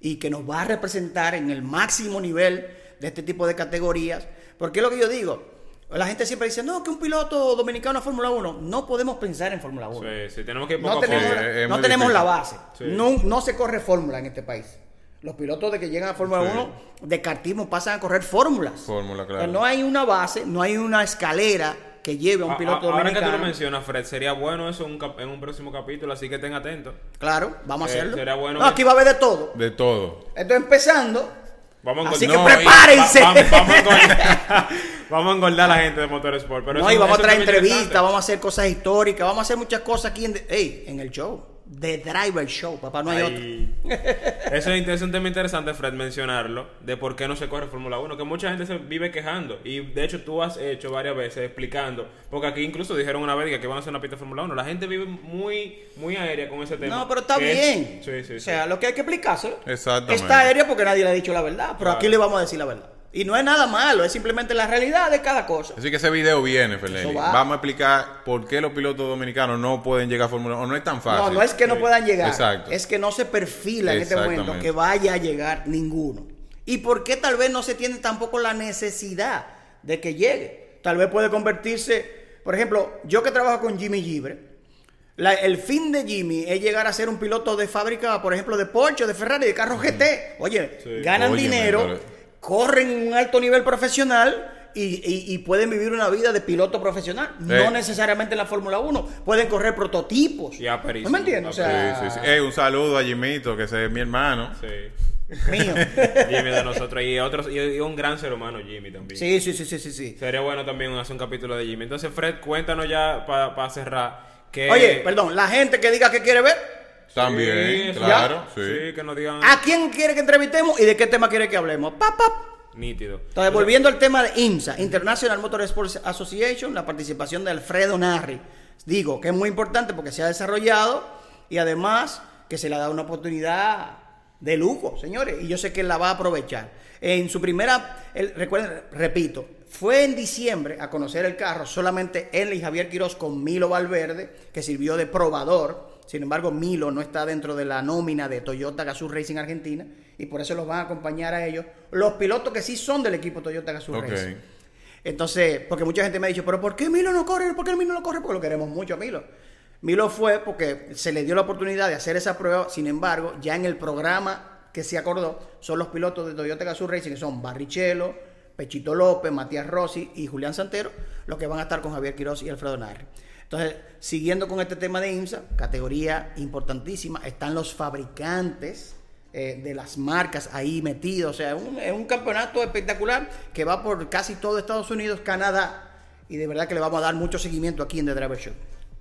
y 0.00 0.16
que 0.16 0.30
nos 0.30 0.48
va 0.48 0.62
a 0.62 0.64
representar 0.64 1.34
en 1.34 1.50
el 1.50 1.62
máximo 1.62 2.20
nivel 2.20 2.66
de 2.98 3.06
este 3.08 3.22
tipo 3.22 3.46
de 3.46 3.54
categorías. 3.54 4.26
Porque 4.58 4.78
es 4.80 4.82
lo 4.82 4.90
que 4.90 4.98
yo 4.98 5.08
digo, 5.08 5.42
la 5.90 6.06
gente 6.06 6.26
siempre 6.26 6.48
dice, 6.48 6.62
no, 6.62 6.82
que 6.82 6.90
un 6.90 6.98
piloto 6.98 7.56
dominicano 7.56 7.98
a 7.98 8.02
Fórmula 8.02 8.28
1, 8.30 8.58
no 8.60 8.86
podemos 8.86 9.16
pensar 9.16 9.52
en 9.52 9.60
Fórmula 9.60 9.88
1. 9.88 10.00
Sí, 10.28 10.34
sí, 10.36 10.44
tenemos 10.44 10.68
que 10.68 10.74
ir 10.74 10.82
poco 10.82 10.92
No 10.94 10.98
a 10.98 11.02
tenemos, 11.02 11.24
poco. 11.30 11.40
Es 11.40 11.68
no 11.68 11.80
tenemos 11.80 12.12
la 12.12 12.22
base. 12.22 12.56
Sí. 12.76 12.84
No, 12.88 13.10
no 13.24 13.40
se 13.40 13.56
corre 13.56 13.80
fórmula 13.80 14.18
en 14.18 14.26
este 14.26 14.42
país. 14.42 14.78
Los 15.22 15.34
pilotos 15.34 15.72
de 15.72 15.80
que 15.80 15.88
llegan 15.90 16.10
a 16.10 16.14
Fórmula 16.14 16.42
Sí. 16.42 16.50
1 16.52 16.70
de 17.08 17.20
kartismo 17.22 17.68
pasan 17.68 17.96
a 17.96 18.00
correr 18.00 18.22
fórmulas. 18.22 18.80
Fórmula, 18.82 19.22
O 19.24 19.26
sea, 19.26 19.36
claro. 19.36 19.50
no 19.52 19.64
hay 19.64 19.82
una 19.82 20.04
base, 20.04 20.44
no 20.46 20.62
hay 20.62 20.76
una 20.76 21.02
escalera 21.02 21.74
que 22.04 22.16
lleve 22.16 22.44
a 22.44 22.46
un 22.46 22.52
A- 22.52 22.56
piloto 22.56 22.88
a- 22.88 22.92
Ahora 22.92 23.04
que 23.04 23.08
tú 23.08 23.14
dominicano. 23.16 23.38
lo 23.38 23.44
mencionas, 23.44 23.84
Fred, 23.84 24.04
sería 24.04 24.32
bueno 24.32 24.68
eso 24.68 24.84
en 24.84 24.92
un, 24.92 24.98
cap- 24.98 25.18
en 25.18 25.28
un 25.28 25.40
próximo 25.40 25.72
capítulo, 25.72 26.12
así 26.12 26.28
que 26.28 26.36
estén 26.36 26.54
atentos. 26.54 26.94
Claro, 27.18 27.56
vamos 27.64 27.88
a 27.90 27.94
Eh, 27.94 27.96
hacerlo. 27.96 28.16
sería 28.16 28.34
bueno 28.36 28.60
no, 28.60 28.64
que- 28.66 28.70
aquí 28.70 28.82
va 28.84 28.90
a 28.92 28.94
haber 28.94 29.06
de 29.08 29.14
todo. 29.14 29.52
De 29.56 29.70
todo. 29.72 30.26
Esto 30.36 30.54
empezando. 30.54 31.32
Vamos 31.82 32.06
a 32.06 32.10
Así 32.10 32.26
que 32.26 32.32
No, 32.34 32.44
prepárense. 32.44 33.20
Va- 33.20 33.32
vamos, 33.34 33.50
vamos 33.50 33.70
a 33.70 33.78
engordar, 33.78 34.68
vamos 35.10 35.32
a 35.32 35.36
engordar 35.36 35.70
a 35.70 35.74
la 35.76 35.82
gente 35.82 36.00
de 36.00 36.06
Motorsport. 36.08 36.64
Pero 36.64 36.80
no, 36.80 36.86
eso- 36.86 36.92
y 36.94 36.98
vamos 36.98 37.18
a 37.18 37.22
traer 37.22 37.40
entrevistas, 37.40 37.92
vamos 37.94 38.14
a 38.14 38.18
hacer 38.18 38.40
cosas 38.40 38.66
históricas, 38.68 39.20
vamos 39.26 39.38
a 39.38 39.42
hacer 39.42 39.56
muchas 39.56 39.80
cosas 39.80 40.10
aquí 40.10 40.24
en 40.24 41.00
el 41.00 41.10
show. 41.10 41.57
The 41.80 41.98
Driver 41.98 42.46
Show, 42.46 42.78
papá, 42.80 43.02
no 43.02 43.10
hay 43.10 43.22
otro. 43.22 43.44
Eso 44.52 44.72
es, 44.72 44.88
es 44.88 45.02
un 45.02 45.12
tema 45.12 45.28
interesante, 45.28 45.74
Fred, 45.74 45.92
mencionarlo, 45.92 46.66
de 46.80 46.96
por 46.96 47.14
qué 47.14 47.28
no 47.28 47.36
se 47.36 47.48
corre 47.48 47.66
Fórmula 47.66 47.98
1, 47.98 48.16
que 48.16 48.24
mucha 48.24 48.48
gente 48.48 48.64
se 48.66 48.78
vive 48.78 49.10
quejando. 49.10 49.60
Y 49.64 49.80
de 49.80 50.04
hecho 50.04 50.22
tú 50.22 50.42
has 50.42 50.56
hecho 50.56 50.90
varias 50.90 51.14
veces 51.14 51.44
explicando, 51.44 52.08
porque 52.30 52.46
aquí 52.46 52.62
incluso 52.62 52.96
dijeron 52.96 53.22
una 53.22 53.34
vez 53.34 53.58
que 53.60 53.66
van 53.66 53.76
a 53.76 53.80
hacer 53.80 53.90
una 53.90 54.00
pista 54.00 54.16
de 54.16 54.20
Fórmula 54.20 54.42
1. 54.44 54.54
La 54.54 54.64
gente 54.64 54.86
vive 54.86 55.04
muy, 55.04 55.78
muy 55.96 56.16
aérea 56.16 56.48
con 56.48 56.62
ese 56.62 56.76
tema. 56.78 56.96
No, 56.96 57.08
pero 57.08 57.20
está 57.20 57.36
es- 57.36 57.40
bien. 57.40 58.00
sí, 58.02 58.10
sí, 58.24 58.34
O 58.34 58.38
sí. 58.38 58.40
sea, 58.40 58.66
lo 58.66 58.80
que 58.80 58.86
hay 58.86 58.94
que 58.94 59.02
explicárselo. 59.02 59.58
Exactamente. 59.66 60.14
Está 60.22 60.40
aéreo 60.40 60.66
porque 60.66 60.84
nadie 60.84 61.04
le 61.04 61.10
ha 61.10 61.12
dicho 61.12 61.32
la 61.32 61.42
verdad, 61.42 61.68
pero 61.78 61.90
Claro. 61.90 61.96
aquí 61.98 62.08
le 62.08 62.16
vamos 62.16 62.38
a 62.38 62.40
decir 62.42 62.58
la 62.58 62.64
verdad. 62.64 62.88
Y 63.10 63.24
no 63.24 63.34
es 63.36 63.42
nada 63.42 63.66
malo, 63.66 64.04
es 64.04 64.12
simplemente 64.12 64.52
la 64.52 64.66
realidad 64.66 65.10
de 65.10 65.22
cada 65.22 65.46
cosa. 65.46 65.72
Así 65.78 65.90
que 65.90 65.96
ese 65.96 66.10
video 66.10 66.42
viene, 66.42 66.76
va. 66.76 67.32
Vamos 67.32 67.52
a 67.52 67.54
explicar 67.56 68.22
por 68.24 68.46
qué 68.46 68.60
los 68.60 68.72
pilotos 68.72 69.08
dominicanos 69.08 69.58
no 69.58 69.82
pueden 69.82 70.10
llegar 70.10 70.26
a 70.26 70.28
Fórmula 70.28 70.56
1. 70.56 70.64
O 70.64 70.66
no 70.66 70.76
es 70.76 70.84
tan 70.84 71.00
fácil. 71.00 71.24
No, 71.24 71.30
no 71.32 71.42
es 71.42 71.54
que 71.54 71.66
no 71.66 71.78
puedan 71.78 72.04
llegar. 72.04 72.28
Exacto. 72.28 72.70
Es 72.70 72.86
que 72.86 72.98
no 72.98 73.10
se 73.10 73.24
perfila 73.24 73.94
en 73.94 74.02
este 74.02 74.14
momento 74.16 74.58
que 74.60 74.70
vaya 74.72 75.14
a 75.14 75.16
llegar 75.16 75.62
ninguno. 75.66 76.26
¿Y 76.66 76.78
por 76.78 77.02
qué 77.02 77.16
tal 77.16 77.36
vez 77.36 77.50
no 77.50 77.62
se 77.62 77.74
tiene 77.74 77.96
tampoco 77.96 78.38
la 78.38 78.52
necesidad 78.52 79.46
de 79.82 80.00
que 80.00 80.14
llegue? 80.14 80.78
Tal 80.82 80.98
vez 80.98 81.08
puede 81.08 81.30
convertirse, 81.30 82.38
por 82.44 82.54
ejemplo, 82.54 83.00
yo 83.04 83.22
que 83.22 83.30
trabajo 83.30 83.60
con 83.62 83.78
Jimmy 83.78 84.02
Gibre, 84.02 84.38
la- 85.16 85.32
el 85.32 85.56
fin 85.56 85.90
de 85.92 86.04
Jimmy 86.06 86.44
es 86.46 86.60
llegar 86.60 86.86
a 86.86 86.92
ser 86.92 87.08
un 87.08 87.16
piloto 87.18 87.56
de 87.56 87.66
fábrica, 87.68 88.20
por 88.20 88.34
ejemplo, 88.34 88.56
de 88.58 88.66
Porsche, 88.66 89.06
de 89.06 89.14
Ferrari, 89.14 89.46
de 89.46 89.54
carro 89.54 89.78
GT. 89.78 90.36
Oye, 90.40 90.78
Sí. 90.84 91.00
ganan 91.02 91.34
dinero, 91.34 91.98
corren 92.40 93.08
un 93.08 93.14
alto 93.14 93.40
nivel 93.40 93.62
profesional. 93.64 94.54
Y, 94.74 94.82
y- 94.82 95.34
y 95.34 95.38
pueden 95.38 95.70
vivir 95.70 95.90
una 95.90 96.08
vida 96.08 96.30
de 96.30 96.40
piloto 96.40 96.80
profesional, 96.80 97.30
no 97.40 97.70
necesariamente 97.70 98.34
en 98.34 98.38
la 98.38 98.46
Fórmula 98.46 98.78
1. 98.78 99.08
Pueden 99.24 99.48
correr 99.48 99.74
prototipos. 99.74 100.60
Y 100.60 100.68
aperísimo, 100.68 101.08
¿No 101.08 101.12
me 101.14 101.18
entiendes? 101.20 101.50
O 101.50 101.52
sea, 101.52 101.98
Sí, 101.98 102.04
sí, 102.10 102.20
sí. 102.22 102.30
Ey, 102.30 102.38
un 102.40 102.52
saludo 102.52 102.96
a 102.96 103.02
Jimito, 103.02 103.56
que 103.56 103.64
ese 103.64 103.86
es 103.86 103.90
mi 103.90 104.00
hermano. 104.00 104.52
Sí. 104.60 104.66
mío. 105.50 105.74
Jimmy 106.28 106.50
de 106.50 106.62
nosotros 106.62 107.02
y 107.02 107.18
otros 107.18 107.48
y, 107.48 107.58
y 107.58 107.80
un 107.80 107.96
gran 107.96 108.18
ser 108.18 108.32
humano 108.32 108.58
Jimmy 108.64 108.92
también. 108.92 109.18
Sí, 109.18 109.40
sí, 109.40 109.52
sí, 109.52 109.64
sí, 109.64 109.78
sí, 109.80 109.90
sí. 109.90 110.16
Sería 110.18 110.40
bueno 110.42 110.64
también 110.64 110.92
hacer 110.96 111.14
un 111.14 111.18
capítulo 111.18 111.56
de 111.56 111.64
Jimmy. 111.66 111.84
Entonces, 111.84 112.10
Fred, 112.14 112.36
cuéntanos 112.40 112.88
ya 112.88 113.24
para 113.26 113.70
cerrar 113.70 114.20
que 114.52 114.70
Oye, 114.70 115.00
perdón, 115.02 115.34
la 115.34 115.48
gente 115.48 115.80
que 115.80 115.90
diga 115.90 116.10
que 116.10 116.22
quiere 116.22 116.42
ver, 116.42 116.56
También, 117.14 117.94
Sí, 117.94 117.98
claro. 117.98 118.44
Sí, 118.54 118.60
Sí. 118.62 118.94
que 118.94 119.02
nos 119.02 119.16
digan 119.16 119.40
¿a 119.42 119.60
quién 119.60 119.90
quiere 119.90 120.14
que 120.14 120.20
entrevistemos 120.20 120.78
y 120.80 120.84
de 120.84 120.96
qué 120.96 121.06
tema 121.06 121.28
quiere 121.28 121.48
que 121.48 121.56
hablemos? 121.56 121.94
Pap, 121.94 122.16
pap. 122.16 122.32
nítido. 122.74 123.20
Entonces, 123.28 123.52
volviendo 123.52 123.88
al 123.88 123.98
tema 123.98 124.22
de 124.22 124.40
IMSA, 124.40 124.80
International 124.80 125.38
Motorsports 125.40 126.00
Association, 126.04 126.72
la 126.74 126.86
participación 126.86 127.44
de 127.44 127.50
Alfredo 127.50 127.98
Narri. 127.98 128.40
Digo 128.86 129.20
que 129.20 129.28
es 129.28 129.34
muy 129.34 129.48
importante 129.48 129.94
porque 129.94 130.12
se 130.12 130.22
ha 130.22 130.26
desarrollado 130.28 131.04
y 131.50 131.58
además 131.58 132.22
que 132.48 132.56
se 132.56 132.68
le 132.68 132.76
ha 132.76 132.78
dado 132.78 132.92
una 132.92 133.02
oportunidad 133.02 133.98
de 134.38 134.56
lujo, 134.56 134.96
señores, 135.00 135.36
y 135.42 135.48
yo 135.48 135.58
sé 135.58 135.72
que 135.72 135.80
él 135.80 135.88
la 135.88 135.98
va 135.98 136.10
a 136.10 136.12
aprovechar. 136.12 136.70
En 137.00 137.28
su 137.28 137.40
primera, 137.40 138.10
él- 138.14 138.32
recuerden, 138.36 138.82
repito, 138.92 139.44
fue 139.68 140.04
en 140.04 140.14
diciembre 140.14 140.78
a 140.80 140.88
conocer 140.88 141.24
el 141.24 141.34
carro 141.36 141.66
solamente 141.66 142.28
él 142.32 142.52
y 142.52 142.60
Javier 142.60 142.88
Quiroz 142.88 143.16
con 143.16 143.42
Milo 143.42 143.68
Valverde, 143.68 144.30
que 144.52 144.62
sirvió 144.62 144.96
de 144.96 145.06
probador. 145.06 145.87
Sin 146.08 146.22
embargo, 146.22 146.50
Milo 146.50 146.90
no 146.90 147.02
está 147.02 147.26
dentro 147.26 147.54
de 147.54 147.66
la 147.66 147.82
nómina 147.82 148.30
de 148.30 148.40
Toyota 148.40 148.82
Gazoo 148.82 149.08
Racing 149.08 149.36
Argentina 149.36 149.86
y 150.16 150.24
por 150.24 150.40
eso 150.40 150.54
los 150.54 150.66
van 150.66 150.78
a 150.78 150.82
acompañar 150.84 151.34
a 151.34 151.44
ellos 151.44 151.66
los 151.90 152.14
pilotos 152.14 152.50
que 152.50 152.62
sí 152.62 152.78
son 152.78 153.02
del 153.02 153.12
equipo 153.12 153.42
Toyota 153.42 153.72
Gazoo. 153.72 154.00
Racing. 154.00 154.36
Entonces, 155.04 155.60
porque 155.68 155.84
mucha 155.84 156.02
gente 156.02 156.18
me 156.18 156.26
ha 156.26 156.28
dicho, 156.28 156.46
pero 156.46 156.62
¿por 156.62 156.74
qué 156.74 156.88
Milo 156.88 157.12
no 157.12 157.26
corre? 157.26 157.52
¿Por 157.52 157.66
qué 157.66 157.76
Milo 157.76 157.92
no 157.92 158.02
corre? 158.02 158.22
Porque 158.22 158.32
lo 158.32 158.40
queremos 158.40 158.70
mucho 158.70 158.94
a 158.94 158.96
Milo. 158.96 159.22
Milo 159.82 160.08
fue 160.08 160.38
porque 160.38 160.92
se 160.94 161.12
le 161.12 161.24
dio 161.24 161.34
la 161.34 161.42
oportunidad 161.42 161.88
de 161.88 161.96
hacer 161.96 162.16
esa 162.16 162.38
prueba, 162.38 162.70
sin 162.70 162.86
embargo, 162.86 163.34
ya 163.42 163.54
en 163.54 163.66
el 163.66 163.76
programa 163.76 164.70
que 164.72 164.84
se 164.84 164.96
acordó, 164.96 165.38
son 165.60 165.78
los 165.78 165.88
pilotos 165.88 166.26
de 166.26 166.32
Toyota 166.32 166.64
Gazoo 166.64 166.86
Racing, 166.86 167.10
que 167.10 167.16
son 167.18 167.42
Barrichello, 167.42 168.14
Pechito 168.56 168.94
López, 168.94 169.30
Matías 169.30 169.66
Rossi 169.66 170.10
y 170.14 170.26
Julián 170.26 170.54
Santero, 170.54 170.90
los 171.26 171.38
que 171.38 171.46
van 171.46 171.58
a 171.58 171.64
estar 171.64 171.82
con 171.82 171.92
Javier 171.92 172.14
Quiroz 172.14 172.42
y 172.42 172.48
Alfredo 172.48 172.78
Narri. 172.78 173.04
Entonces, 173.50 173.76
siguiendo 173.98 174.46
con 174.46 174.60
este 174.60 174.76
tema 174.76 175.00
de 175.00 175.12
IMSA, 175.12 175.42
categoría 175.56 176.32
importantísima, 176.36 177.20
están 177.24 177.54
los 177.54 177.72
fabricantes 177.74 178.94
eh, 179.32 179.60
de 179.62 179.74
las 179.74 179.96
marcas 179.98 180.50
ahí 180.52 180.82
metidos. 180.82 181.30
O 181.30 181.34
sea, 181.38 181.54
un- 181.56 181.78
es 181.78 181.92
un 181.92 182.04
campeonato 182.04 182.62
espectacular 182.62 183.28
que 183.54 183.64
va 183.64 183.82
por 183.82 184.08
casi 184.10 184.34
todo 184.34 184.58
Estados 184.58 184.90
Unidos, 184.90 185.20
Canadá, 185.22 185.84
y 186.28 186.36
de 186.36 186.46
verdad 186.46 186.68
que 186.68 186.74
le 186.74 186.80
vamos 186.80 186.98
a 186.98 187.02
dar 187.02 187.14
mucho 187.14 187.38
seguimiento 187.38 187.82
aquí 187.82 187.98
en 187.98 188.06
The 188.06 188.14
Driver 188.14 188.38
Show. 188.38 188.52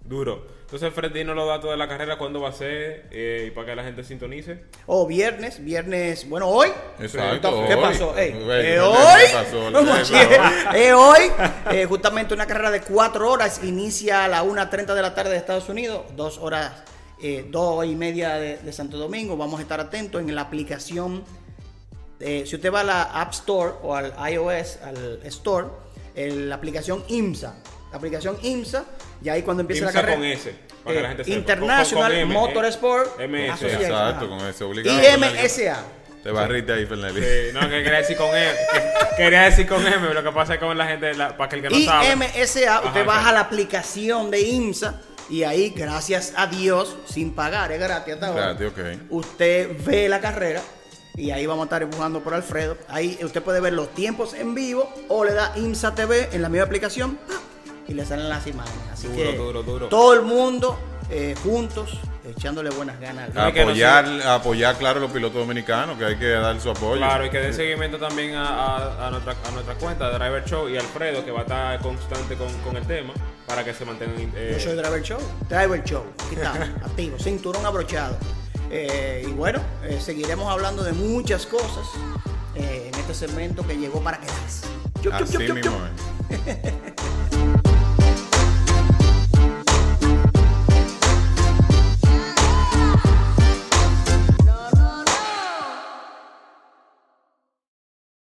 Duro. 0.07 0.55
Entonces, 0.61 0.93
Fred, 0.93 1.11
dinos 1.13 1.35
los 1.35 1.47
datos 1.47 1.69
de 1.71 1.77
la 1.77 1.87
carrera, 1.87 2.17
cuándo 2.17 2.41
va 2.41 2.49
a 2.49 2.53
ser 2.53 3.07
eh, 3.11 3.45
y 3.47 3.51
para 3.51 3.67
que 3.67 3.75
la 3.75 3.83
gente 3.83 4.03
sintonice. 4.03 4.63
O 4.85 5.07
viernes, 5.07 5.63
viernes, 5.63 6.27
bueno, 6.27 6.47
hoy. 6.47 6.69
Exacto, 6.99 7.65
¿Qué 7.67 7.75
hoy. 7.75 7.81
pasó? 7.81 8.17
Ey, 8.17 8.31
eh, 8.35 8.61
¿qué 8.61 8.79
hoy. 8.79 9.21
Eh, 10.75 10.93
hoy, 10.93 11.31
eh, 11.71 11.85
justamente 11.85 12.33
una 12.33 12.45
carrera 12.45 12.71
de 12.71 12.81
cuatro 12.81 13.31
horas, 13.31 13.61
inicia 13.63 14.25
a 14.25 14.27
las 14.27 14.43
1.30 14.43 14.93
de 14.93 15.01
la 15.01 15.15
tarde 15.15 15.31
de 15.31 15.37
Estados 15.37 15.69
Unidos, 15.69 16.01
dos 16.17 16.37
horas, 16.37 16.71
eh, 17.21 17.45
dos 17.49 17.85
y 17.85 17.95
media 17.95 18.35
de, 18.35 18.57
de 18.57 18.73
Santo 18.73 18.97
Domingo. 18.97 19.37
Vamos 19.37 19.59
a 19.59 19.63
estar 19.63 19.79
atentos 19.79 20.21
en 20.21 20.33
la 20.35 20.41
aplicación. 20.41 21.23
si 22.19 22.55
usted 22.55 22.73
va 22.73 22.81
a 22.81 22.83
la 22.83 23.01
App 23.03 23.31
Store 23.33 23.73
o 23.83 23.95
al 23.95 24.13
iOS, 24.31 24.79
al 24.83 25.19
Store, 25.23 25.67
el- 26.15 26.49
la 26.49 26.55
aplicación 26.55 27.03
IMSA. 27.07 27.55
La 27.91 27.97
aplicación 27.97 28.37
IMSA, 28.43 28.83
y 29.23 29.29
ahí 29.29 29.41
cuando 29.43 29.61
empieza 29.61 29.85
IMSA 29.85 29.93
la 29.93 30.01
carrera. 30.01 30.17
con 30.17 30.25
S, 30.25 30.55
para 30.83 30.95
que 30.95 31.01
la 31.01 31.07
gente 31.09 31.23
sepa. 31.23 31.37
International 31.37 31.87
Con- 31.87 32.01
con- 32.01 32.11
con 32.11 32.31
M, 32.31 32.33
Motorsport 32.33 33.19
eh, 33.19 33.27
MS. 33.27 33.63
Exacto, 33.63 34.29
con 34.29 34.39
ese 34.41 34.63
obligado. 34.63 34.99
IMSA. 34.99 35.83
Te 36.23 36.31
barriste 36.31 36.73
ahí, 36.73 36.85
Fernández. 36.85 37.23
Sí, 37.23 37.53
no, 37.53 37.61
que 37.61 37.83
quería 37.83 37.97
decir 37.99 38.17
con 38.17 38.27
M. 38.35 38.51
que- 38.73 39.15
quería 39.23 39.41
decir 39.43 39.67
con 39.67 39.87
M, 39.87 40.13
lo 40.13 40.23
que 40.23 40.31
pasa 40.31 40.53
es 40.55 40.59
que 40.59 40.65
con 40.65 40.77
la 40.77 40.85
gente, 40.87 41.13
la- 41.13 41.37
para 41.37 41.49
que 41.49 41.55
el 41.57 41.61
que 41.61 41.69
no 41.69 41.79
sabe. 41.85 42.07
IMSA, 42.11 42.81
usted 42.81 43.01
Ajá, 43.01 43.03
baja 43.03 43.31
la 43.31 43.39
aplicación 43.41 44.29
de 44.31 44.41
IMSA 44.41 44.99
y 45.29 45.43
ahí, 45.43 45.69
gracias 45.75 46.33
a 46.35 46.47
Dios, 46.47 46.97
sin 47.05 47.33
pagar, 47.33 47.71
es 47.71 47.79
gratis 47.79 48.15
hasta 48.15 48.27
ahora. 48.27 48.53
Gratis, 48.53 48.67
ok. 48.67 49.11
Usted 49.11 49.69
ve 49.85 50.09
la 50.09 50.19
carrera 50.19 50.61
y 51.15 51.31
ahí 51.31 51.45
vamos 51.45 51.63
a 51.63 51.65
estar 51.65 51.81
empujando 51.83 52.21
por 52.21 52.33
Alfredo. 52.33 52.77
Ahí 52.89 53.17
usted 53.23 53.41
puede 53.41 53.61
ver 53.61 53.71
los 53.73 53.93
tiempos 53.93 54.33
en 54.33 54.53
vivo 54.53 54.91
o 55.07 55.23
le 55.23 55.33
da 55.33 55.53
IMSA 55.55 55.95
TV 55.95 56.27
en 56.33 56.41
la 56.41 56.49
misma 56.49 56.65
aplicación 56.65 57.15
¡pam! 57.27 57.37
Y 57.87 57.93
le 57.93 58.05
salen 58.05 58.29
las 58.29 58.45
imágenes. 58.47 58.81
Así 58.91 59.07
Duro, 59.07 59.31
que 59.31 59.37
duro, 59.37 59.63
duro. 59.63 59.87
todo 59.87 60.13
el 60.13 60.21
mundo 60.23 60.77
eh, 61.09 61.35
juntos 61.43 61.99
echándole 62.29 62.69
buenas 62.71 62.99
ganas. 62.99 63.29
al 63.37 63.53
que 63.53 63.61
no 63.63 63.67
Apoyar, 63.69 64.05
apoyar, 64.27 64.75
claro, 64.77 64.99
los 64.99 65.09
pilotos 65.11 65.37
dominicanos, 65.37 65.97
que 65.97 66.03
hay 66.03 66.17
que 66.17 66.27
dar 66.27 66.59
su 66.59 66.69
apoyo. 66.69 66.97
Claro, 66.97 67.25
y 67.25 67.29
que 67.29 67.39
den 67.39 67.53
seguimiento 67.53 67.97
también 67.97 68.35
a, 68.35 68.45
a- 68.75 69.07
a 69.07 69.11
nuestra, 69.11 69.33
a 69.47 69.51
nuestra 69.51 69.75
cuenta 69.75 70.09
de 70.09 70.17
Driver 70.19 70.43
Show 70.43 70.67
y 70.67 70.75
Alfredo, 70.75 71.23
que 71.23 71.31
va 71.31 71.39
a 71.39 71.43
estar 71.43 71.79
constante 71.81 72.35
con, 72.35 72.51
con 72.59 72.75
el 72.75 72.85
tema, 72.85 73.13
para 73.47 73.63
que 73.63 73.73
se 73.73 73.85
mantengan. 73.85 74.33
eh, 74.35 74.57
Yo 74.57 74.59
soy 74.59 74.75
Driver 74.75 75.01
Show. 75.01 75.19
Driver 75.47 75.81
Show. 75.85 76.03
Aquí 76.25 76.35
estamos, 76.35 76.67
activo. 76.85 77.17
Cinturón 77.17 77.65
abrochado. 77.65 78.17
Eh, 78.69 79.23
y 79.25 79.31
bueno, 79.31 79.61
eh, 79.85 79.97
seguiremos 80.01 80.51
hablando 80.51 80.83
de 80.83 80.91
muchas 80.91 81.45
cosas 81.45 81.87
eh, 82.55 82.91
en 82.93 82.99
este 82.99 83.13
segmento 83.13 83.65
que 83.65 83.77
llegó 83.77 84.01
para 84.03 84.17
quedarse. 84.19 84.67
Así 85.13 85.37
chup, 85.37 85.45
chup, 85.47 85.55
mismo. 85.55 85.77